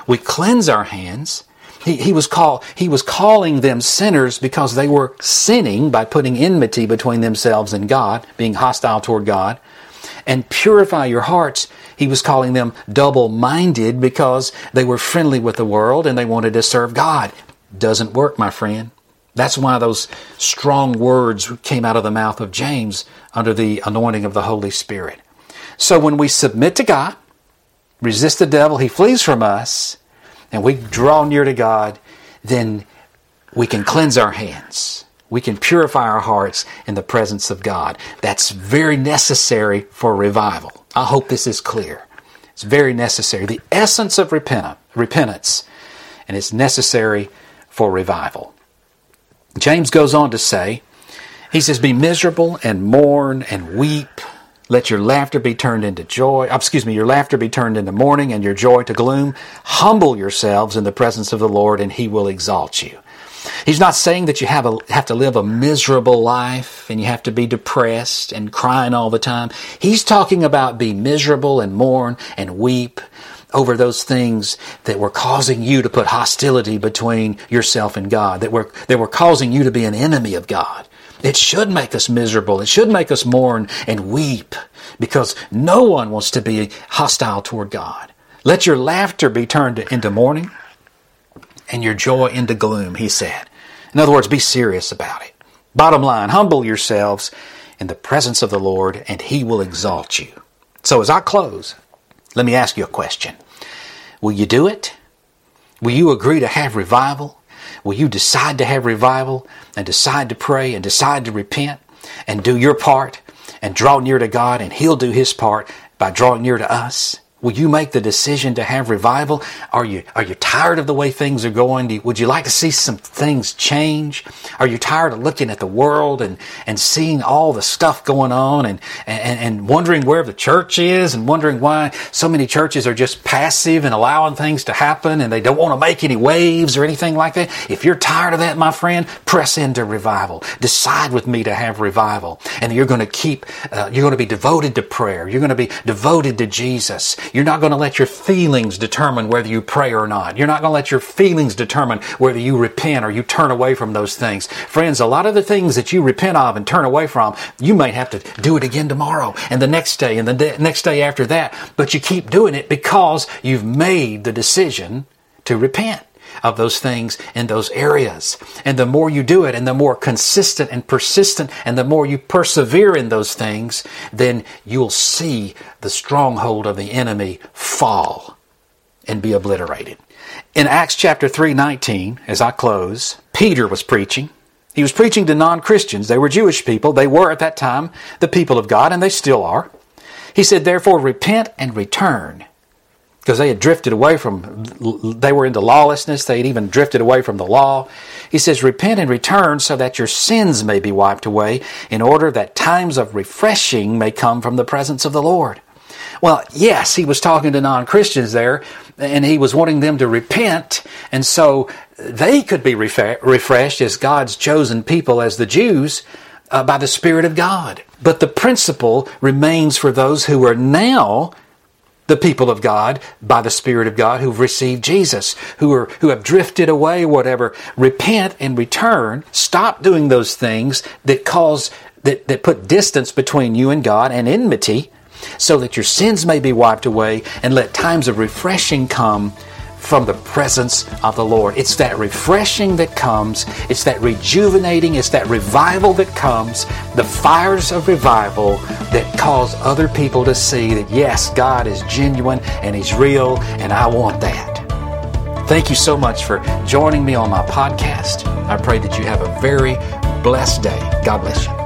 We 0.08 0.18
cleanse 0.18 0.70
our 0.70 0.86
hands. 0.86 1.44
He, 1.84 1.98
he, 1.98 2.14
was 2.14 2.28
call, 2.28 2.64
he 2.76 2.88
was 2.88 3.02
calling 3.02 3.60
them 3.60 3.82
sinners 3.82 4.40
because 4.40 4.76
they 4.76 4.88
were 4.88 5.16
sinning 5.20 5.92
by 5.92 6.06
putting 6.06 6.38
enmity 6.38 6.86
between 6.86 7.20
themselves 7.20 7.74
and 7.74 7.90
God, 7.90 8.26
being 8.38 8.54
hostile 8.54 9.02
toward 9.02 9.26
God 9.26 9.60
and 10.26 10.50
purify 10.50 11.06
your 11.06 11.22
hearts. 11.22 11.68
He 11.96 12.08
was 12.08 12.22
calling 12.22 12.54
them 12.54 12.74
double 12.92 13.30
minded 13.30 14.00
because 14.00 14.52
they 14.74 14.84
were 14.84 14.98
friendly 14.98 15.40
with 15.40 15.56
the 15.56 15.66
world 15.66 16.08
and 16.08 16.18
they 16.18 16.26
wanted 16.26 16.54
to 16.54 16.64
serve 16.64 16.94
God. 16.94 17.32
Doesn't 17.78 18.14
work, 18.14 18.38
my 18.38 18.50
friend. 18.50 18.92
That's 19.36 19.58
why 19.58 19.80
those 19.80 20.08
strong 20.38 20.94
words 20.94 21.52
came 21.64 21.86
out 21.86 21.98
of 21.98 22.04
the 22.04 22.12
mouth 22.12 22.40
of 22.40 22.52
James 22.52 23.06
under 23.34 23.54
the 23.54 23.82
anointing 23.86 24.26
of 24.26 24.34
the 24.34 24.44
Holy 24.44 24.70
Spirit. 24.70 25.20
So 25.78 26.00
when 26.00 26.18
we 26.18 26.28
submit 26.28 26.76
to 26.76 26.84
God, 26.84 27.16
resist 28.00 28.40
the 28.40 28.46
devil, 28.46 28.78
he 28.78 28.88
flees 28.88 29.24
from 29.24 29.42
us, 29.42 29.98
and 30.52 30.62
we 30.62 30.76
draw 30.76 31.24
near 31.24 31.44
to 31.44 31.54
God, 31.54 31.98
then 32.44 32.86
we 33.56 33.66
can 33.66 33.84
cleanse 33.84 34.18
our 34.18 34.32
hands 34.32 35.06
we 35.34 35.42
can 35.42 35.58
purify 35.58 36.08
our 36.08 36.20
hearts 36.20 36.64
in 36.86 36.94
the 36.94 37.02
presence 37.02 37.50
of 37.50 37.64
God. 37.64 37.98
That's 38.22 38.52
very 38.52 38.96
necessary 38.96 39.88
for 39.90 40.16
revival. 40.16 40.86
I 40.96 41.06
hope 41.06 41.28
this 41.28 41.48
is 41.48 41.60
clear. 41.60 42.06
It's 42.52 42.62
very 42.62 42.94
necessary. 42.94 43.48
The 43.48 43.60
essence 43.72 44.20
of 44.20 44.32
repentance, 44.32 45.64
and 46.28 46.38
it's 46.38 46.54
necessary 46.54 47.30
for 47.68 47.90
revival. 47.90 48.54
James 49.58 49.90
goes 49.90 50.14
on 50.14 50.30
to 50.30 50.38
say, 50.38 50.84
he 51.52 51.62
says, 51.62 51.80
Be 51.80 51.94
miserable 51.94 52.60
and 52.64 52.84
mourn 52.84 53.42
and 53.50 53.76
weep. 53.76 54.22
Let 54.70 54.92
your 54.92 55.00
laughter 55.00 55.40
be 55.40 55.56
turned 55.56 55.84
into 55.84 56.04
joy. 56.04 56.48
Uh, 56.48 56.56
excuse 56.56 56.86
me, 56.86 56.94
your 56.94 57.08
laughter 57.08 57.38
be 57.38 57.50
turned 57.50 57.76
into 57.76 57.92
mourning 57.92 58.32
and 58.34 58.44
your 58.44 58.54
joy 58.54 58.84
to 58.84 58.94
gloom. 58.94 59.34
Humble 59.64 60.16
yourselves 60.16 60.78
in 60.78 60.84
the 60.84 60.92
presence 60.92 61.34
of 61.34 61.40
the 61.40 61.50
Lord, 61.50 61.80
and 61.80 61.92
he 61.92 62.08
will 62.08 62.28
exalt 62.28 62.84
you. 62.84 63.00
He's 63.66 63.80
not 63.80 63.96
saying 63.96 64.26
that 64.26 64.42
you 64.42 64.48
have, 64.48 64.66
a, 64.66 64.78
have 64.90 65.06
to 65.08 65.16
live 65.16 65.36
a 65.36 65.44
miserable 65.44 66.22
life 66.22 66.90
and 66.90 67.00
you 67.00 67.08
have 67.08 67.24
to 67.24 67.32
be 67.32 67.48
depressed 67.48 68.32
and 68.32 68.52
crying 68.52 68.94
all 68.94 69.10
the 69.10 69.20
time. 69.20 69.50
He's 69.80 70.04
talking 70.04 70.44
about 70.44 70.78
be 70.78 70.94
miserable 70.94 71.62
and 71.62 71.76
mourn 71.76 72.18
and 72.38 72.58
weep 72.58 73.02
over 73.54 73.78
those 73.78 74.04
things 74.04 74.58
that 74.86 75.00
were 75.00 75.10
causing 75.10 75.62
you 75.62 75.82
to 75.82 75.90
put 75.90 76.08
hostility 76.08 76.78
between 76.78 77.38
yourself 77.50 77.96
and 77.96 78.10
God, 78.10 78.42
that 78.42 78.52
were, 78.52 78.72
that 78.88 79.00
were 79.00 79.08
causing 79.08 79.52
you 79.52 79.64
to 79.64 79.72
be 79.72 79.86
an 79.86 79.94
enemy 79.94 80.34
of 80.36 80.48
God. 80.48 80.88
It 81.22 81.38
should 81.38 81.70
make 81.70 81.96
us 81.96 82.10
miserable. 82.10 82.62
It 82.62 82.68
should 82.68 82.90
make 82.90 83.12
us 83.12 83.26
mourn 83.26 83.70
and 83.88 84.12
weep 84.12 84.56
because 85.00 85.36
no 85.52 85.84
one 85.84 86.10
wants 86.10 86.32
to 86.32 86.42
be 86.42 86.70
hostile 86.90 87.42
toward 87.42 87.70
God. 87.70 88.14
Let 88.44 88.66
your 88.66 88.78
laughter 88.78 89.30
be 89.30 89.46
turned 89.46 89.80
into 89.80 90.10
mourning 90.10 90.52
and 91.74 91.84
your 91.84 91.96
joy 91.96 92.28
into 92.28 92.54
gloom, 92.54 92.96
he 92.96 93.10
said. 93.10 93.50
In 93.94 94.00
other 94.00 94.12
words, 94.12 94.28
be 94.28 94.40
serious 94.40 94.92
about 94.92 95.24
it. 95.24 95.34
Bottom 95.76 96.04
line, 96.04 96.30
humble 96.30 96.64
yourselves 96.64 97.32
in 97.80 97.88
the 97.88 97.96
presence 97.96 98.44
of 98.44 98.52
the 98.52 98.60
Lord, 98.60 99.04
and 99.08 99.22
he 99.22 99.44
will 99.44 99.60
exalt 99.60 100.20
you. 100.20 100.32
So 100.84 101.02
as 101.02 101.10
I 101.10 101.20
close, 101.20 101.76
let 102.36 102.46
me 102.46 102.54
ask 102.54 102.78
you 102.78 102.84
a 102.84 102.88
question. 102.88 103.36
Will 104.22 104.32
you 104.32 104.46
do 104.46 104.68
it? 104.68 104.94
Will 105.82 105.92
you 105.92 106.12
agree 106.12 106.40
to 106.40 106.48
have 106.48 106.76
revival? 106.76 107.42
Will 107.84 107.96
you 107.96 108.08
decide 108.08 108.60
to 108.60 108.66
have 108.66 108.86
revival 108.86 109.48
and 109.76 109.86
decide 109.86 110.30
to 110.30 110.36
pray 110.36 110.76
and 110.76 110.84
decide 110.84 111.26
to 111.26 111.32
repent 111.32 111.82
and 112.28 112.44
do 112.44 112.56
your 112.56 112.76
part 112.76 113.20
and 113.62 113.76
draw 113.76 114.00
near 114.00 114.20
to 114.20 114.28
God 114.28 114.62
and 114.62 114.72
He'll 114.72 114.96
do 114.96 115.10
His 115.10 115.34
part 115.34 115.70
by 115.98 116.12
drawing 116.12 116.44
near 116.44 116.58
to 116.58 116.72
us? 116.72 117.20
Will 117.44 117.52
you 117.52 117.68
make 117.68 117.92
the 117.92 118.00
decision 118.00 118.56
to 118.56 118.64
have 118.64 118.90
revival? 118.90 119.44
Are 119.74 119.84
you, 119.84 120.04
are 120.16 120.24
you 120.24 120.34
tired 120.36 120.80
of 120.80 120.88
the 120.88 120.94
way 120.94 121.12
things 121.12 121.44
are 121.44 121.52
going? 121.52 121.90
You, 121.90 122.00
would 122.06 122.18
you 122.18 122.26
like 122.26 122.46
to 122.46 122.50
see 122.50 122.72
some 122.72 122.96
things 122.96 123.54
change? 123.54 124.24
Are 124.60 124.66
you 124.66 124.78
tired 124.78 125.12
of 125.12 125.20
looking 125.20 125.50
at 125.50 125.60
the 125.60 125.68
world 125.68 126.22
and, 126.22 126.38
and 126.66 126.80
seeing 126.80 127.22
all 127.22 127.52
the 127.52 127.62
stuff 127.62 128.06
going 128.06 128.32
on 128.32 128.66
and, 128.66 128.80
and, 129.06 129.40
and 129.40 129.68
wondering 129.68 130.06
where 130.06 130.24
the 130.24 130.34
church 130.34 130.80
is 130.80 131.14
and 131.14 131.28
wondering 131.28 131.60
why 131.60 131.90
so 132.14 132.30
many 132.30 132.48
churches 132.48 132.88
are 132.88 132.94
just 132.94 133.26
passive 133.26 133.84
and 133.84 133.94
allowing 133.94 134.36
things 134.36 134.64
to 134.64 134.74
happen 134.74 135.20
and 135.20 135.32
they 135.32 135.42
don't 135.42 135.58
want 135.58 135.74
to 135.74 135.86
make 135.86 136.06
any 136.06 136.16
waves 136.16 136.78
or 136.78 136.86
anything 136.86 137.14
like 137.14 137.34
that? 137.34 137.50
If 137.70 137.84
you're 137.84 137.96
tired 137.96 138.34
of 138.34 138.40
that, 138.40 138.58
my 138.58 138.72
friend, 138.72 139.06
press 139.26 139.58
into 139.58 139.84
revival. 139.84 140.44
Decide 140.62 141.12
with 141.12 141.28
me 141.28 141.44
to 141.44 141.54
have 141.54 141.82
revival. 141.82 142.40
And 142.62 142.72
you're 142.72 142.86
going 142.86 143.02
to 143.02 143.06
keep, 143.06 143.46
uh, 143.70 143.90
you're 143.92 144.04
going 144.04 144.12
to 144.12 144.18
be 144.18 144.26
devoted 144.26 144.76
to 144.76 144.82
prayer. 144.82 145.28
You're 145.28 145.42
going 145.42 145.50
to 145.50 145.56
be 145.56 145.72
devoted 145.86 146.38
to 146.38 146.48
Jesus. 146.48 147.18
You're 147.34 147.44
not 147.44 147.60
going 147.60 147.72
to 147.72 147.78
let 147.78 147.98
your 148.00 148.06
feelings 148.06 148.78
determine 148.78 149.28
whether 149.28 149.50
you 149.50 149.62
pray 149.62 149.94
or 149.94 150.08
not. 150.08 150.38
You're 150.38 150.48
not 150.48 150.62
going 150.62 150.70
to 150.70 150.74
let 150.74 150.92
your 150.92 151.00
feelings 151.00 151.56
determine 151.56 152.00
whether 152.20 152.40
you 152.40 152.58
repent 152.58 153.04
or 153.04 153.12
you 153.12 153.24
turn 153.24 153.50
away 153.52 153.74
from 153.74 153.94
those 153.94 154.16
things. 154.16 154.46
Friends, 154.48 155.00
a 155.00 155.06
lot 155.08 155.26
of 155.26 155.34
the 155.34 155.42
things 155.42 155.76
that 155.76 155.92
you 155.92 156.04
repent 156.04 156.38
of 156.38 156.56
and 156.56 156.66
turn 156.66 156.86
away 156.86 157.08
from, 157.08 157.36
you 157.60 157.74
may 157.74 157.92
have 157.92 158.12
to 158.12 158.20
do 158.42 158.56
it 158.56 158.64
again 158.64 158.88
tomorrow 158.88 159.34
and 159.50 159.62
the 159.62 159.68
next 159.68 159.98
day 159.98 160.18
and 160.18 160.28
the 160.28 160.34
de- 160.34 160.58
next 160.60 160.84
day 160.84 161.02
after 161.02 161.26
that. 161.26 161.54
But 161.76 161.94
you 161.94 162.00
keep 162.00 162.30
doing 162.30 162.54
it 162.54 162.70
because 162.70 163.28
you've 163.42 163.66
made 163.66 164.24
the 164.24 164.32
decision 164.32 165.08
to 165.46 165.58
repent 165.58 166.02
of 166.42 166.58
those 166.58 166.80
things 166.80 167.18
in 167.36 167.48
those 167.48 167.70
areas. 167.72 168.38
And 168.66 168.80
the 168.80 168.86
more 168.86 169.10
you 169.10 169.24
do 169.24 169.46
it 169.46 169.56
and 169.56 169.68
the 169.68 169.74
more 169.74 169.96
consistent 169.96 170.72
and 170.72 170.88
persistent 170.88 171.50
and 171.66 171.78
the 171.78 171.84
more 171.84 172.06
you 172.06 172.18
persevere 172.18 172.96
in 172.96 173.10
those 173.10 173.34
things, 173.34 173.84
then 174.12 174.44
you'll 174.66 174.90
see 174.90 175.54
the 175.82 175.90
stronghold 175.90 176.66
of 176.66 176.78
the 176.78 176.92
enemy 176.92 177.40
fall 177.54 178.38
and 179.08 179.22
be 179.22 179.34
obliterated. 179.34 179.98
In 180.56 180.68
Acts 180.68 180.96
chapter 180.96 181.28
3:19, 181.28 182.20
as 182.28 182.42
I 182.42 182.52
close, 182.52 183.18
Peter 183.34 183.68
was 183.68 183.84
preaching. 183.84 184.30
He 184.74 184.82
was 184.82 184.92
preaching 184.92 185.26
to 185.28 185.36
non-Christians. 185.36 186.08
They 186.08 186.18
were 186.18 186.30
Jewish 186.30 186.66
people. 186.66 186.94
They 186.94 187.06
were 187.06 187.32
at 187.32 187.40
that 187.40 187.58
time 187.58 187.92
the 188.20 188.28
people 188.28 188.58
of 188.58 188.68
God 188.68 188.92
and 188.92 189.04
they 189.04 189.10
still 189.10 189.44
are. 189.44 189.70
He 190.34 190.44
said, 190.44 190.66
"Therefore 190.66 191.00
repent 191.00 191.50
and 191.60 191.76
return." 191.76 192.46
Because 193.24 193.38
they 193.38 193.48
had 193.48 193.62
drifted 193.62 193.94
away 193.94 194.18
from, 194.18 194.66
they 195.18 195.32
were 195.32 195.46
into 195.46 195.62
lawlessness. 195.62 196.26
They 196.26 196.38
had 196.38 196.46
even 196.46 196.68
drifted 196.68 197.00
away 197.00 197.22
from 197.22 197.38
the 197.38 197.46
law. 197.46 197.88
He 198.30 198.38
says, 198.38 198.64
Repent 198.64 199.00
and 199.00 199.10
return 199.10 199.62
so 199.62 199.78
that 199.78 199.98
your 199.98 200.08
sins 200.08 200.62
may 200.62 200.82
be 200.82 200.92
wiped 200.92 201.26
away, 201.26 201.62
in 201.90 202.02
order 202.02 202.32
that 202.32 202.54
times 202.54 202.98
of 202.98 203.16
refreshing 203.16 203.98
may 203.98 204.12
come 204.12 204.42
from 204.42 204.58
the 204.58 204.66
presence 204.66 205.06
of 205.06 205.14
the 205.14 205.22
Lord. 205.22 205.62
Well, 206.22 206.44
yes, 206.52 206.98
he 206.98 207.06
was 207.06 207.22
talking 207.22 207.54
to 207.54 207.62
non 207.62 207.86
Christians 207.86 208.34
there, 208.34 208.62
and 208.98 209.24
he 209.24 209.38
was 209.38 209.56
wanting 209.56 209.80
them 209.80 209.98
to 210.00 210.08
repent, 210.08 210.84
and 211.10 211.26
so 211.26 211.70
they 211.98 212.42
could 212.42 212.62
be 212.62 212.76
refreshed 212.76 213.80
as 213.80 213.96
God's 213.96 214.36
chosen 214.36 214.84
people, 214.84 215.22
as 215.22 215.38
the 215.38 215.46
Jews, 215.46 216.04
uh, 216.52 216.66
by 216.66 216.78
the 216.78 216.88
Spirit 216.88 217.24
of 217.24 217.36
God. 217.36 217.84
But 218.02 218.20
the 218.20 218.28
principle 218.28 219.08
remains 219.22 219.78
for 219.78 219.94
those 219.94 220.26
who 220.26 220.46
are 220.46 220.56
now 220.56 221.32
the 222.08 222.18
people 222.18 222.50
of 222.50 222.62
God 222.62 223.00
by 223.22 223.42
the 223.42 223.50
Spirit 223.50 223.88
of 223.88 223.96
God 223.96 224.22
who've 224.22 224.40
received 224.40 224.84
Jesus, 224.84 225.36
who 225.60 225.72
are 225.72 225.86
who 226.02 226.10
have 226.10 226.24
drifted 226.24 226.70
away, 226.70 227.06
whatever, 227.06 227.56
repent 227.78 228.36
and 228.40 228.58
return. 228.58 229.24
Stop 229.32 229.82
doing 229.82 230.08
those 230.08 230.36
things 230.36 230.84
that 231.06 231.26
cause 231.26 231.72
that, 232.04 232.28
that 232.28 232.44
put 232.44 232.68
distance 232.68 233.12
between 233.12 233.56
you 233.56 233.70
and 233.70 233.84
God 233.84 234.12
and 234.12 234.28
enmity, 234.28 234.92
so 235.38 235.58
that 235.60 235.78
your 235.78 235.86
sins 235.86 236.26
may 236.26 236.40
be 236.40 236.52
wiped 236.52 236.86
away, 236.86 237.24
and 237.42 237.56
let 237.56 237.74
times 237.74 238.08
of 238.08 238.18
refreshing 238.18 238.88
come 238.88 239.34
from 239.84 240.06
the 240.06 240.14
presence 240.14 240.86
of 241.04 241.16
the 241.16 241.26
Lord. 241.26 241.58
It's 241.58 241.76
that 241.76 241.98
refreshing 241.98 242.76
that 242.78 242.96
comes, 242.96 243.46
it's 243.70 243.84
that 243.84 244.00
rejuvenating, 244.02 244.96
it's 244.96 245.10
that 245.10 245.28
revival 245.28 245.94
that 245.96 246.08
comes, 246.16 246.66
the 246.96 247.04
fires 247.04 247.72
of 247.72 247.88
revival 247.88 248.58
that 248.92 249.20
cause 249.20 249.56
other 249.56 249.88
people 249.90 250.24
to 250.26 250.34
see 250.34 250.74
that 250.74 250.90
yes, 250.90 251.32
God 251.34 251.68
is 251.68 251.82
genuine 251.84 252.40
and 252.62 252.76
He's 252.76 252.94
real, 252.94 253.38
and 253.60 253.74
I 253.74 253.88
want 253.88 254.22
that. 254.22 254.54
Thank 255.48 255.70
you 255.70 255.76
so 255.76 255.98
much 255.98 256.24
for 256.24 256.40
joining 256.66 257.04
me 257.04 257.16
on 257.16 257.30
my 257.30 257.46
podcast. 257.46 258.26
I 258.48 258.58
pray 258.58 258.80
that 258.80 258.98
you 258.98 259.04
have 259.06 259.22
a 259.22 259.42
very 259.42 259.76
blessed 260.24 260.64
day. 260.64 260.80
God 261.04 261.20
bless 261.20 261.46
you. 261.46 261.63